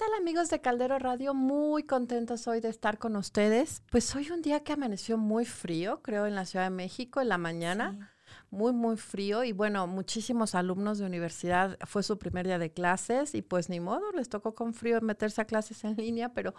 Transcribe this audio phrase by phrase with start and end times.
[0.00, 1.34] ¿Qué tal amigos de Caldero Radio?
[1.34, 3.82] Muy contentos hoy de estar con ustedes.
[3.90, 7.28] Pues hoy un día que amaneció muy frío, creo, en la Ciudad de México, en
[7.28, 8.10] la mañana
[8.50, 13.34] muy, muy frío y bueno, muchísimos alumnos de universidad fue su primer día de clases
[13.34, 16.54] y pues ni modo, les tocó con frío meterse a clases en línea, pero,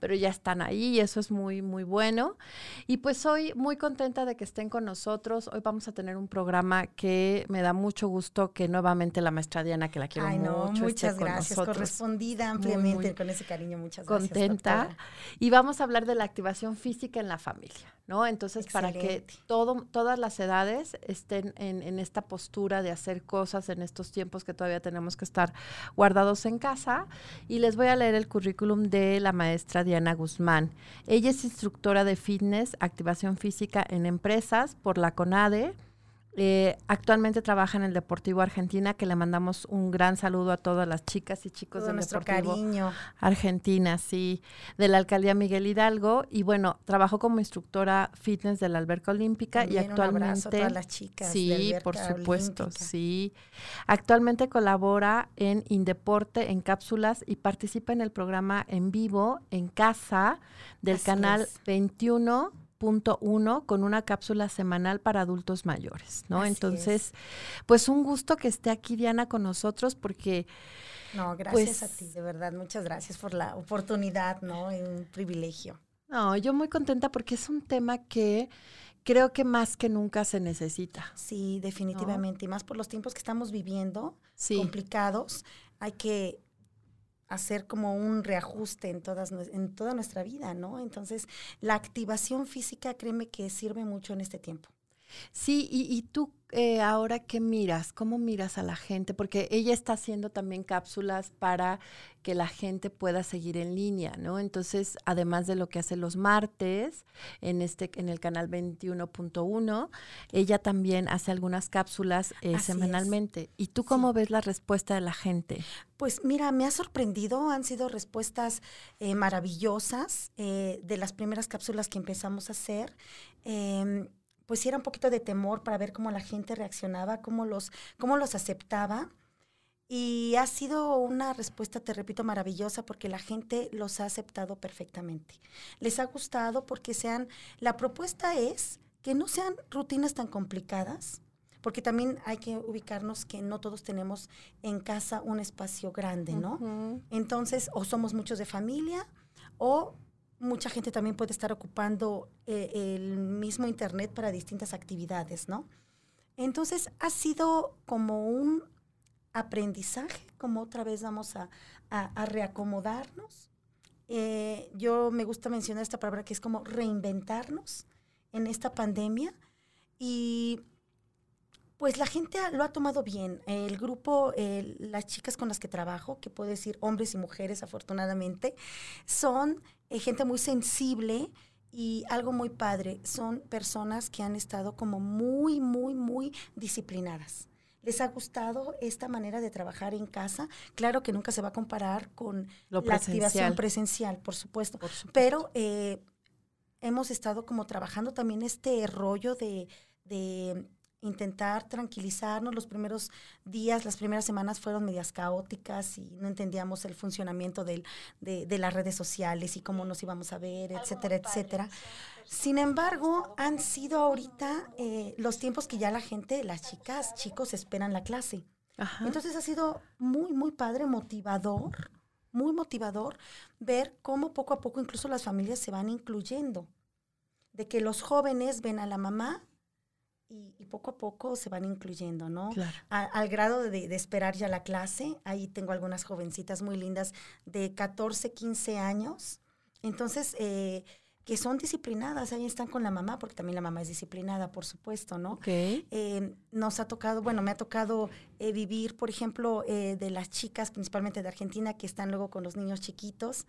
[0.00, 2.38] pero ya están ahí y eso es muy, muy bueno.
[2.86, 5.50] Y pues hoy muy contenta de que estén con nosotros.
[5.52, 9.62] Hoy vamos a tener un programa que me da mucho gusto que nuevamente la maestra
[9.62, 14.06] Diana, que la quiero Ay, no, mucho, muchas gracias, correspondida ampliamente con ese cariño, muchas
[14.06, 14.30] gracias.
[14.30, 14.96] Contenta.
[15.38, 17.94] Y vamos a hablar de la activación física en la familia.
[18.06, 18.26] ¿no?
[18.26, 23.82] Entonces, para que todo, todas las edades estén en, esta postura de hacer cosas en
[23.82, 25.52] estos tiempos que todavía tenemos que estar
[25.96, 27.06] guardados en casa.
[27.48, 30.70] Y les voy a leer el currículum de la maestra Diana Guzmán.
[31.06, 35.74] Ella es instructora de fitness, activación física en empresas por la CONADE
[36.36, 40.86] eh, actualmente trabaja en el Deportivo Argentina, que le mandamos un gran saludo a todas
[40.88, 42.92] las chicas y chicos del nuestro Deportivo cariño.
[43.20, 44.42] Argentina, sí,
[44.76, 46.26] de la alcaldía Miguel Hidalgo.
[46.30, 50.48] Y bueno, trabajó como instructora fitness de la alberca olímpica y actualmente.
[50.48, 51.30] a todas las chicas.
[51.30, 53.32] Sí, por supuesto, sí.
[53.86, 60.40] Actualmente colabora en Indeporte en cápsulas y participa en el programa en vivo en casa
[60.82, 66.44] del canal 21 punto uno con una cápsula semanal para adultos mayores, ¿no?
[66.44, 67.12] Entonces,
[67.66, 70.46] pues un gusto que esté aquí Diana con nosotros porque...
[71.14, 74.68] No, gracias a pues ti, de verdad, muchas gracias por la oportunidad, ¿no?
[74.68, 75.80] Un privilegio.
[76.08, 78.48] No, yo muy contenta porque es un tema que
[79.04, 81.12] creo que más que nunca se necesita.
[81.14, 84.18] Sí, definitivamente, y más por los tiempos que estamos viviendo,
[84.56, 85.44] complicados,
[85.78, 86.40] hay que
[87.34, 90.78] hacer como un reajuste en, todas, en toda nuestra vida, ¿no?
[90.78, 91.28] Entonces,
[91.60, 94.73] la activación física, créeme que sirve mucho en este tiempo.
[95.32, 99.74] Sí, y, y tú eh, ahora qué miras, cómo miras a la gente, porque ella
[99.74, 101.80] está haciendo también cápsulas para
[102.22, 104.38] que la gente pueda seguir en línea, ¿no?
[104.38, 107.06] Entonces, además de lo que hace los martes
[107.40, 109.90] en este en el canal 21.1,
[110.30, 113.50] ella también hace algunas cápsulas eh, semanalmente.
[113.56, 115.64] ¿Y tú cómo ves la respuesta de la gente?
[115.96, 118.62] Pues mira, me ha sorprendido, han sido respuestas
[119.00, 122.96] eh, maravillosas de las primeras cápsulas que empezamos a hacer.
[124.46, 127.72] Pues sí era un poquito de temor para ver cómo la gente reaccionaba, cómo los,
[127.98, 129.10] cómo los aceptaba.
[129.86, 135.40] Y ha sido una respuesta, te repito, maravillosa porque la gente los ha aceptado perfectamente.
[135.78, 137.28] Les ha gustado porque sean,
[137.58, 141.20] la propuesta es que no sean rutinas tan complicadas,
[141.60, 144.28] porque también hay que ubicarnos que no todos tenemos
[144.62, 147.00] en casa un espacio grande, ¿no?
[147.10, 149.06] Entonces, o somos muchos de familia,
[149.58, 149.94] o
[150.44, 155.66] mucha gente también puede estar ocupando eh, el mismo Internet para distintas actividades, ¿no?
[156.36, 158.62] Entonces ha sido como un
[159.32, 161.48] aprendizaje, como otra vez vamos a,
[162.26, 163.50] reacomodarnos.
[164.08, 167.86] Eh, yo me gusta mencionar esta palabra que es como reinventarnos
[168.32, 169.32] en esta pandemia
[169.98, 170.60] y
[171.76, 173.40] pues la gente lo ha tomado bien.
[173.46, 174.32] El grupo,
[174.78, 178.54] las chicas con las que trabajo, que puedo decir hombres y mujeres afortunadamente,
[179.06, 181.30] son eh, gente muy sensible
[181.72, 183.00] y algo muy padre.
[183.04, 187.48] Son personas que han estado como muy, muy, muy disciplinadas.
[187.82, 190.48] ¿Les ha gustado esta manera de trabajar en casa?
[190.74, 194.78] Claro que nunca se va a comparar con la activación presencial, por supuesto.
[195.12, 196.02] Pero eh,
[196.80, 199.68] hemos estado como trabajando también este rollo de
[201.04, 202.54] intentar tranquilizarnos.
[202.54, 203.10] Los primeros
[203.44, 207.82] días, las primeras semanas fueron medias caóticas y no entendíamos el funcionamiento de,
[208.20, 211.68] las redes sociales y cómo nos íbamos a ver, etcétera, etcétera.
[212.24, 217.54] Sin embargo, han sido ahorita eh, los tiempos que ya la gente, las chicas, chicos,
[217.54, 218.44] esperan la clase.
[219.00, 221.90] Entonces ha sido muy, muy padre, motivador,
[222.32, 223.16] muy motivador
[223.60, 226.66] ver cómo poco a poco incluso las familias se van incluyendo.
[227.52, 229.44] De que los jóvenes ven a la mamá
[230.58, 232.50] y, poco a poco se van incluyendo, ¿no?
[232.88, 235.16] al grado de, esperar ya la clase.
[235.24, 237.14] Ahí tengo algunas jovencitas muy lindas
[237.46, 239.40] de 14, 15 años.
[239.82, 240.84] Entonces, eh,
[241.24, 244.64] que son disciplinadas, ahí están con la mamá, porque también la mamá es disciplinada, por
[244.64, 245.38] supuesto, ¿no?
[245.46, 250.70] Eh, nos ha tocado, bueno, me ha tocado eh, vivir, por ejemplo, de las chicas,
[250.70, 253.46] principalmente de Argentina, que están luego con los niños chiquitos,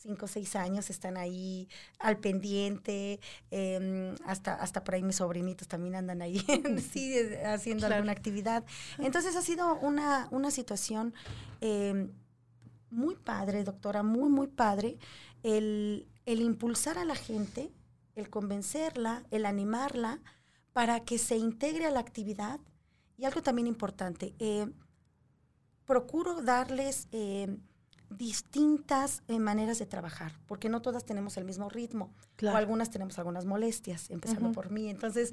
[0.00, 1.68] cinco o seis años están ahí
[1.98, 3.20] al pendiente,
[3.50, 6.38] em, hasta, hasta por ahí mis sobrinitos también andan ahí
[6.92, 7.14] sí,
[7.44, 8.64] haciendo alguna actividad.
[8.98, 11.12] Entonces ha sido una, una situación
[11.60, 12.10] em,
[12.90, 14.98] muy padre, doctora, muy, muy padre,
[15.42, 17.70] el, el impulsar a la gente,
[18.14, 20.20] el convencerla, el animarla
[20.72, 22.58] para que se integre a la actividad.
[23.18, 24.66] Y algo también importante, eh,
[25.84, 27.60] procuro darles em,
[28.10, 32.12] distintas eh, maneras de trabajar, porque no todas tenemos el mismo ritmo,
[32.42, 34.88] o algunas tenemos algunas molestias, empezando por mí.
[34.88, 35.30] Entonces,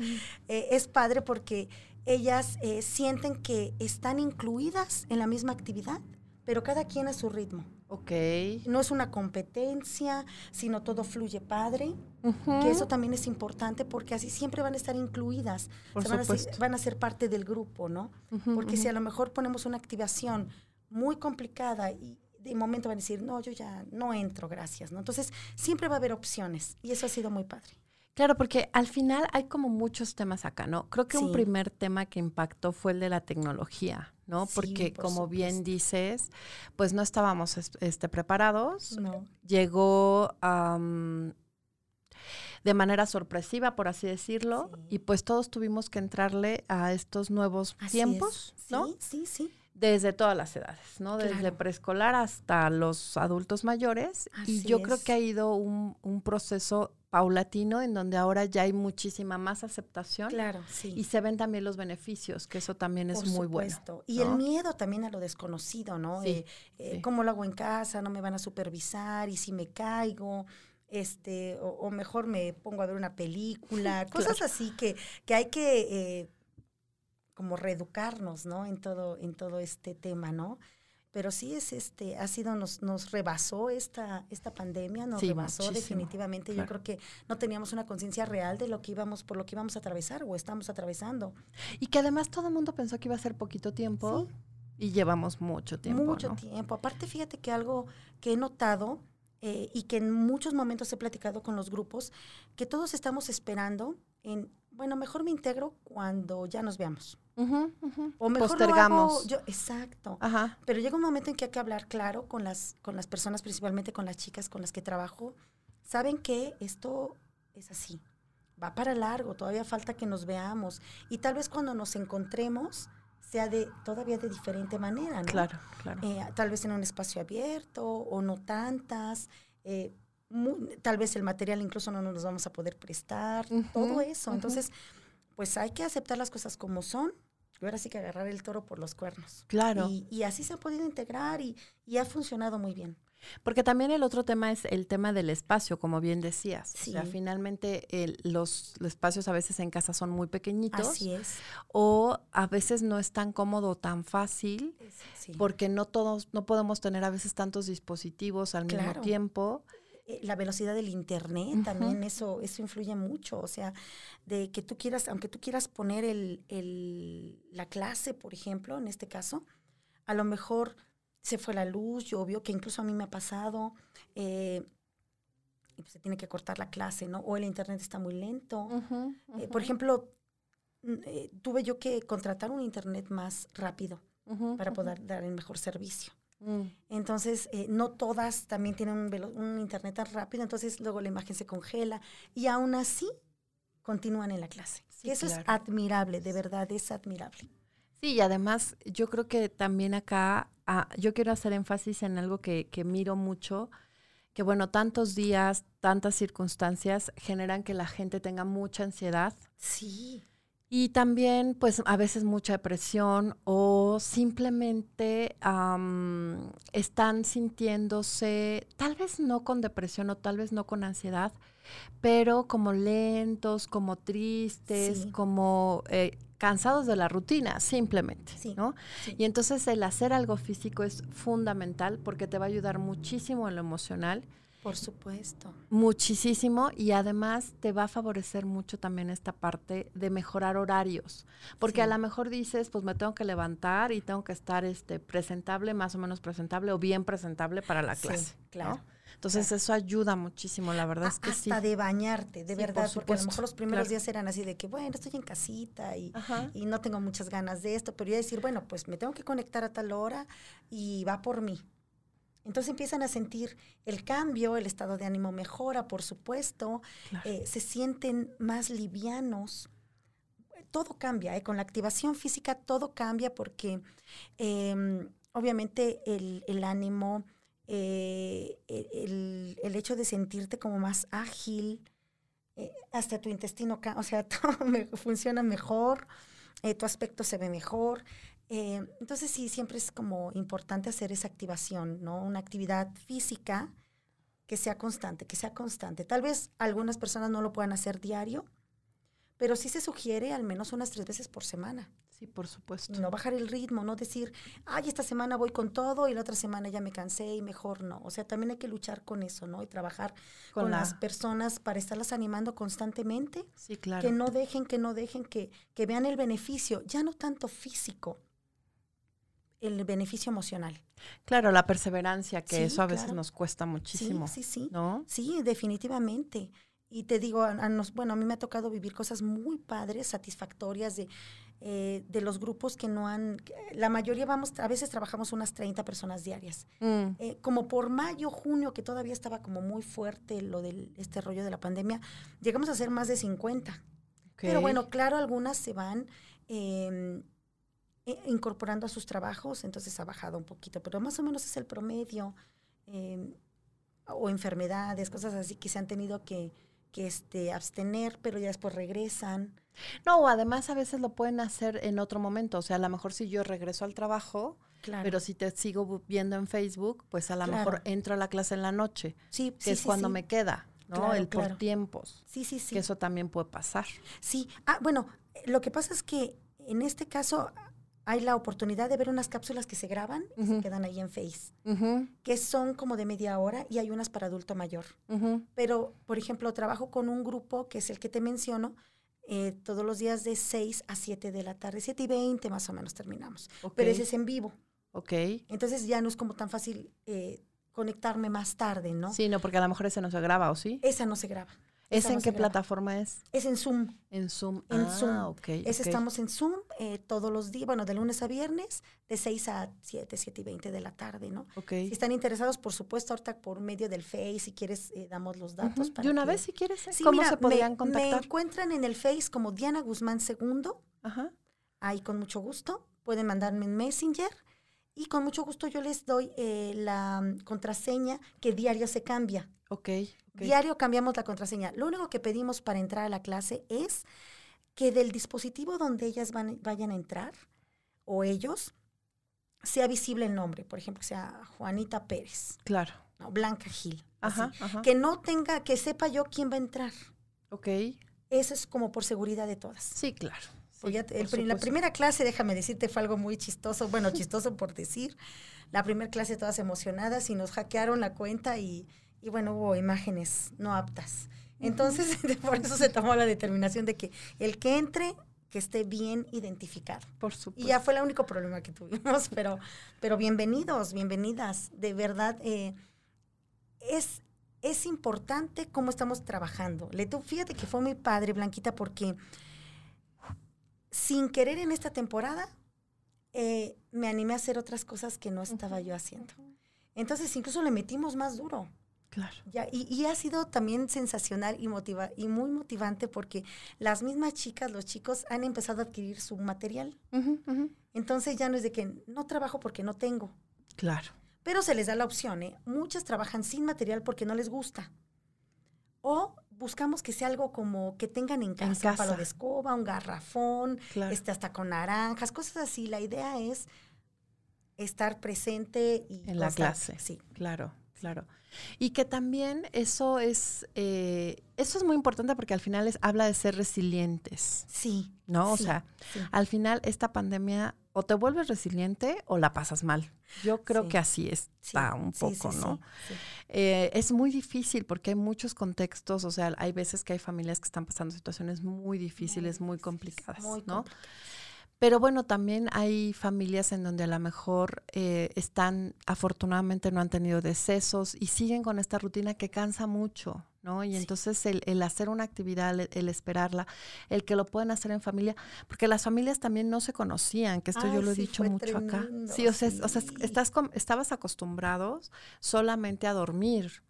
[0.47, 1.69] eh, es padre porque
[2.05, 5.99] ellas eh, sienten que están incluidas en la misma actividad,
[6.45, 7.65] pero cada quien a su ritmo.
[7.89, 8.11] Ok.
[8.65, 11.93] No es una competencia, sino todo fluye padre,
[12.61, 16.57] que eso también es importante porque así siempre van a estar incluidas, van, a ser,
[16.59, 18.11] van, a ser, parte del grupo, ¿no?
[18.55, 20.49] porque si a lo mejor ponemos una activación
[20.89, 24.99] muy complicada y de momento van a decir, no, yo ya no entro, gracias, ¿no?
[24.99, 27.77] Entonces, siempre va a haber opciones y eso ha sido muy padre.
[28.13, 30.89] Claro, porque al final hay como muchos temas acá, ¿no?
[30.89, 34.47] Creo que un primer tema que impactó fue el de la tecnología, ¿no?
[34.55, 36.31] porque como bien dices,
[36.75, 38.97] pues no estábamos este, preparados.
[38.97, 39.23] No.
[39.45, 40.35] Llegó
[42.63, 47.77] de manera sorpresiva, por así decirlo, y pues todos tuvimos que entrarle a estos nuevos
[47.91, 48.87] tiempos, ¿no?
[48.87, 51.17] Sí, sí, sí desde todas las edades, ¿no?
[51.17, 54.29] Desde preescolar hasta los adultos mayores.
[54.45, 58.73] y yo creo que ha ido un, un, proceso paulatino en donde ahora ya hay
[58.73, 60.29] muchísima más aceptación.
[60.29, 60.93] Claro, sí.
[60.95, 64.03] Y se ven también los beneficios, que eso también es muy bueno.
[64.07, 66.23] Y el miedo también a lo desconocido, ¿no?
[66.23, 66.45] Eh,
[66.79, 68.01] eh, ¿Cómo lo hago en casa?
[68.01, 69.29] ¿No me van a supervisar?
[69.29, 70.45] ¿Y si me caigo?
[70.89, 74.95] este o, mejor me pongo a ver una película, cosas así que,
[75.25, 76.29] que hay que eh,
[77.37, 78.65] como reeducarnos, ¿no?
[78.65, 80.57] En todo, en todo este tema, ¿no?
[81.11, 86.55] Pero sí es este, ha sido, nos, nos rebasó esta, esta pandemia, nos rebasó definitivamente.
[86.55, 86.97] Yo creo que
[87.29, 90.23] no teníamos una conciencia real de lo que íbamos, por lo que íbamos a atravesar
[90.23, 91.31] o estamos atravesando.
[91.79, 94.27] Y que además todo el mundo pensó que iba a ser poquito tiempo
[94.79, 96.03] y llevamos mucho tiempo.
[96.03, 96.73] Mucho tiempo.
[96.73, 97.85] Aparte, fíjate que algo
[98.19, 98.99] que he notado
[99.41, 102.11] eh, y que en muchos momentos he platicado con los grupos,
[102.55, 107.19] que todos estamos esperando en, bueno, mejor me integro cuando ya nos veamos.
[107.37, 109.27] O mejor Postergamos.
[109.27, 110.17] yo, exacto.
[110.65, 113.41] Pero llega un momento en que hay que hablar claro con las, con las personas,
[113.41, 115.35] principalmente con las chicas con las que trabajo.
[115.83, 117.15] Saben que esto
[117.53, 118.01] es así.
[118.61, 120.81] Va para largo, todavía falta que nos veamos.
[121.09, 122.89] Y tal vez cuando nos encontremos
[123.19, 125.25] sea de todavía de diferente manera, ¿no?
[125.25, 125.99] Claro, claro.
[126.01, 129.29] Eh, tal vez en un espacio abierto o no tantas.
[129.63, 129.93] Eh,
[130.81, 134.33] tal vez el material incluso no nos vamos a poder prestar, todo eso.
[134.33, 134.71] Entonces,
[135.35, 137.13] pues hay que aceptar las cosas como son
[137.65, 139.45] ahora sí que agarrar el toro por los cuernos.
[139.47, 139.89] Claro.
[139.89, 141.55] Y, así se ha podido integrar y,
[141.97, 142.97] ha funcionado muy bien.
[143.41, 146.75] Porque también el otro tema es el tema del espacio, como bien decías.
[146.75, 147.87] O sea, finalmente
[148.23, 150.87] los, espacios a veces en casa son muy pequeñitos.
[150.87, 151.37] Así es.
[151.67, 154.75] O a veces no es tan cómodo, tan fácil,
[155.37, 159.63] porque no todos, no podemos tener a veces tantos dispositivos al mismo tiempo.
[160.09, 163.73] Eh, la velocidad del internet también eso eso influye mucho o sea
[164.25, 168.87] de que tú quieras aunque tú quieras poner el, el, la clase por ejemplo en
[168.87, 169.43] este caso
[170.05, 170.77] a lo mejor
[171.21, 173.73] se fue la luz llovió que incluso a mí me ha pasado
[174.15, 174.63] eh,
[175.75, 178.69] y pues se tiene que cortar la clase no o el internet está muy lento.
[179.39, 180.13] Eh, por ejemplo
[181.41, 183.99] tuve yo que contratar un internet más rápido
[184.57, 186.63] para poder dar el mejor servicio Mm.
[186.89, 191.45] Entonces, eh, no todas también tienen un, internet tan rápido, entonces luego la imagen se
[191.45, 192.01] congela
[192.35, 193.09] y aún así
[193.81, 194.83] continúan en la clase.
[195.03, 197.49] y eso es admirable, de verdad es admirable.
[198.01, 202.39] Sí, y además yo creo que también acá, ah, yo quiero hacer énfasis en algo
[202.39, 203.71] que, que miro mucho,
[204.33, 209.33] que bueno, tantos días, tantas circunstancias generan que la gente tenga mucha ansiedad.
[209.55, 210.23] Sí.
[210.69, 215.37] Y también, pues, a veces mucha depresión o simplemente
[216.73, 221.31] están sintiéndose, tal vez no con depresión o tal vez no con ansiedad,
[222.01, 228.75] pero como lentos, como tristes, como eh, cansados de la rutina, simplemente, ¿no?
[229.17, 233.55] Y entonces el hacer algo físico es fundamental porque te va a ayudar muchísimo en
[233.55, 234.25] lo emocional
[234.67, 235.53] por supuesto.
[235.69, 241.25] Muchísimo y además te va a favorecer mucho también esta parte de mejorar horarios,
[241.57, 244.99] porque a lo mejor dices, pues me tengo que levantar y tengo que estar este
[244.99, 248.81] presentable, más o menos presentable o bien presentable para la clase, claro.
[249.13, 251.49] Entonces eso ayuda muchísimo, la verdad es que sí.
[251.49, 254.57] Hasta de bañarte, de verdad, porque a lo mejor los primeros días eran así de
[254.57, 256.13] que, bueno, estoy en casita y,
[256.53, 259.23] y, no tengo muchas ganas de esto, pero ya decir, bueno, pues me tengo que
[259.23, 260.27] conectar a tal hora
[260.69, 261.59] y va por mí.
[262.47, 266.81] Entonces empiezan a sentir el cambio, el estado de ánimo mejora, por supuesto,
[267.25, 269.69] eh, se sienten más livianos.
[270.71, 271.43] Todo cambia, ¿eh?
[271.43, 273.81] con la activación física todo cambia porque
[274.37, 277.25] em, obviamente el, ánimo,
[277.67, 281.81] eh, el, el, hecho de sentirte como más ágil,
[282.91, 284.57] hasta tu intestino, o sea, todo
[284.93, 286.07] funciona mejor,
[286.79, 288.03] tu aspecto se ve mejor,
[288.49, 292.23] Eh, entonces sí, siempre es como importante hacer esa activación, ¿no?
[292.23, 293.73] Una actividad física
[294.45, 296.05] que sea constante, que sea constante.
[296.05, 298.45] Tal vez algunas personas no lo puedan hacer diario,
[299.35, 301.91] pero sí se sugiere al menos unas tres veces por semana.
[302.17, 302.99] Sí, por supuesto.
[302.99, 304.33] No bajar el ritmo, no decir,
[304.65, 307.83] ay, esta semana voy con todo y la otra semana ya me cansé y mejor
[307.83, 308.01] no.
[308.03, 309.61] O sea, también hay que luchar con eso, ¿no?
[309.61, 310.15] Y trabajar
[310.51, 313.45] con, las personas para estarlas animando constantemente.
[313.53, 314.01] Sí, claro.
[314.01, 318.19] Que no dejen, que no dejen, que, que vean el beneficio, ya no tanto físico,
[319.61, 320.81] el beneficio emocional.
[321.25, 324.27] Claro, la perseverancia, que eso a veces nos cuesta muchísimo.
[324.27, 324.69] Sí, sí, sí.
[324.71, 325.03] ¿No?
[325.07, 326.51] Sí, definitivamente.
[326.89, 327.45] Y te digo,
[327.93, 331.07] bueno, a mí me ha tocado vivir cosas muy padres, satisfactorias de
[331.59, 333.41] eh, de los grupos que no han,
[333.73, 336.67] la mayoría vamos, a veces trabajamos unas 30 personas diarias.
[336.79, 337.15] Mm.
[337.17, 341.43] Eh, como por mayo, junio, que todavía estaba como muy fuerte lo de este rollo
[341.43, 341.99] de la pandemia,
[342.41, 343.83] llegamos a ser más de 50.
[344.39, 346.05] Pero bueno, claro, algunas se van
[346.47, 347.23] em,
[348.07, 351.57] e, incorporando a sus trabajos, entonces ha bajado un poquito, pero más o menos es
[351.57, 352.33] el promedio.
[352.87, 353.33] Em,
[354.07, 356.53] o enfermedades, cosas así que se han tenido que,
[356.91, 359.59] que este, abstener, pero ya después regresan.
[360.05, 362.57] No, además a veces lo pueden hacer en otro momento.
[362.57, 364.57] O sea, a lo mejor si yo regreso al trabajo,
[365.03, 368.55] pero si te sigo viendo en Facebook, pues a lo mejor entro a la clase
[368.55, 369.15] en la noche.
[369.29, 371.13] Sí, que es cuando me queda, ¿no?
[371.13, 372.23] El por tiempos.
[372.25, 372.73] Sí, sí, sí.
[372.73, 373.85] Que eso también puede pasar.
[374.19, 374.47] Sí.
[374.65, 375.07] Ah, bueno,
[375.45, 377.51] lo que pasa es que en este caso
[378.07, 381.09] hay la oportunidad de ver unas cápsulas que se graban y se quedan ahí en
[381.09, 381.51] Face,
[382.23, 384.85] que son como de media hora y hay unas para adulto mayor.
[385.55, 388.75] Pero, por ejemplo, trabajo con un grupo que es el que te menciono,
[389.27, 392.69] eh, todos los días de 6 a 7 de la tarde, 7 y 20 más
[392.69, 393.49] o menos terminamos.
[393.75, 394.53] Pero ese es en vivo.
[394.93, 395.11] Ok.
[395.49, 399.11] Entonces ya no es como tan fácil eh, conectarme más tarde, ¿no?
[399.11, 400.79] Sí, no, porque a lo mejor ese no se graba, ¿o sí?
[400.81, 401.51] Esa no se graba.
[401.89, 403.23] ¿Es en qué plataforma es?
[403.31, 403.95] Es en Zoom.
[404.09, 404.61] En Zoom.
[404.69, 405.17] En ah, Zoom.
[405.25, 405.49] Ok.
[405.49, 409.47] Es, Estamos en Zoom eh, todos los días, bueno, de lunes a viernes, de 6
[409.49, 411.47] a 7, 7 y 20 de la tarde, ¿no?
[411.55, 411.69] Ok.
[411.69, 415.55] Si están interesados, por supuesto, ahorita por medio del Face, si quieres, eh, damos los
[415.55, 415.91] datos.
[415.91, 416.91] para una vez, si quieres, ¿eh?
[417.03, 418.19] ¿cómo se podrían contactar?
[418.19, 420.81] Me encuentran en el Face como Diana Guzmán Segundo.
[421.03, 421.31] Ajá.
[421.79, 422.85] Ahí con mucho gusto.
[423.03, 424.29] Pueden mandarme en Messenger.
[424.97, 426.31] Y con mucho gusto yo les doy
[426.73, 429.47] la mm, contraseña que diario se cambia.
[429.69, 429.89] Ok.
[430.33, 431.71] Diario cambiamos la contraseña.
[431.75, 434.05] Lo único que pedimos para entrar a la clase es
[434.73, 437.33] que del dispositivo donde ellas van, vayan a entrar
[438.05, 438.73] o ellos
[439.61, 442.57] sea visible el nombre, por ejemplo, sea Juanita Pérez.
[442.63, 442.93] Claro.
[443.19, 444.03] No, Blanca Gil.
[444.21, 444.51] Ajá,
[444.81, 446.91] Que no tenga, que sepa yo quién va a entrar.
[447.49, 447.67] Ok.
[448.31, 449.83] Eso es como por seguridad de todas.
[449.83, 450.47] Sí, claro.
[450.83, 455.17] La primera clase, déjame decirte, fue algo muy chistoso, bueno, chistoso por decir.
[455.71, 458.87] La primera clase todas emocionadas y nos hackearon la cuenta y
[459.21, 461.29] y bueno, hubo imágenes no aptas.
[461.59, 465.15] Entonces, por eso se tomó la determinación de que el que entre,
[465.49, 467.05] que esté bien identificado.
[467.19, 467.65] Por supuesto.
[467.65, 469.59] Y ya fue el único problema que tuvimos, pero,
[469.99, 471.71] pero bienvenidos, bienvenidas.
[471.73, 472.73] De verdad, eh,
[473.79, 474.21] es,
[474.61, 476.89] es importante cómo estamos trabajando.
[476.91, 479.15] Le, fíjate que fue muy padre, Blanquita, porque
[480.97, 482.49] sin querer en esta temporada,
[483.33, 486.33] eh, me animé a hacer otras cosas que no estaba yo haciendo.
[486.95, 488.67] Entonces, incluso le metimos más duro.
[489.09, 489.35] Claro.
[489.51, 493.43] Ya, y, ha sido también sensacional y, motiva y muy motivante porque
[493.79, 496.97] las mismas chicas, los chicos han empezado a adquirir su material.
[497.93, 500.31] Entonces ya no es de que no trabajo porque no tengo.
[500.75, 501.11] Claro.
[501.43, 502.55] Pero se les da la opción, ¿eh?
[502.65, 504.91] Muchas trabajan sin material porque no les gusta.
[506.01, 509.83] O buscamos que sea algo como que tengan en casa, un palo de escoba, un
[509.83, 510.79] garrafón,
[511.11, 512.87] este, hasta con naranjas, cosas así.
[512.87, 513.67] La idea es
[514.77, 516.97] estar presente y en la clase.
[516.99, 518.25] Sí, claro, claro.
[518.79, 523.25] Y que también eso es, eh, eso es muy importante porque al final es, habla
[523.25, 524.65] de ser resilientes.
[524.67, 525.11] Sí.
[525.27, 525.51] ¿No?
[525.51, 525.83] o sea,
[526.31, 530.11] al final esta pandemia o te vuelves resiliente o la pasas mal.
[530.43, 532.79] Yo creo que así está un poco, ¿no?
[533.49, 537.59] Eh, es muy difícil porque hay muchos contextos, o sea, hay veces que hay familias
[537.59, 540.85] que están pasando situaciones muy difíciles, muy, complicadas, ¿no?
[541.79, 547.09] Pero bueno, también hay familias en donde a lo mejor eh, están, afortunadamente no han
[547.09, 550.83] tenido decesos y siguen con esta rutina que cansa mucho, ¿no?
[550.83, 553.65] Y entonces el, hacer una actividad, el, esperarla,
[554.09, 555.35] el que lo pueden hacer en familia,
[555.67, 559.07] porque las familias también no se conocían, que esto yo lo he dicho mucho acá.
[559.33, 563.81] Sí, o sea, o sea estás, estabas acostumbrados solamente a dormir,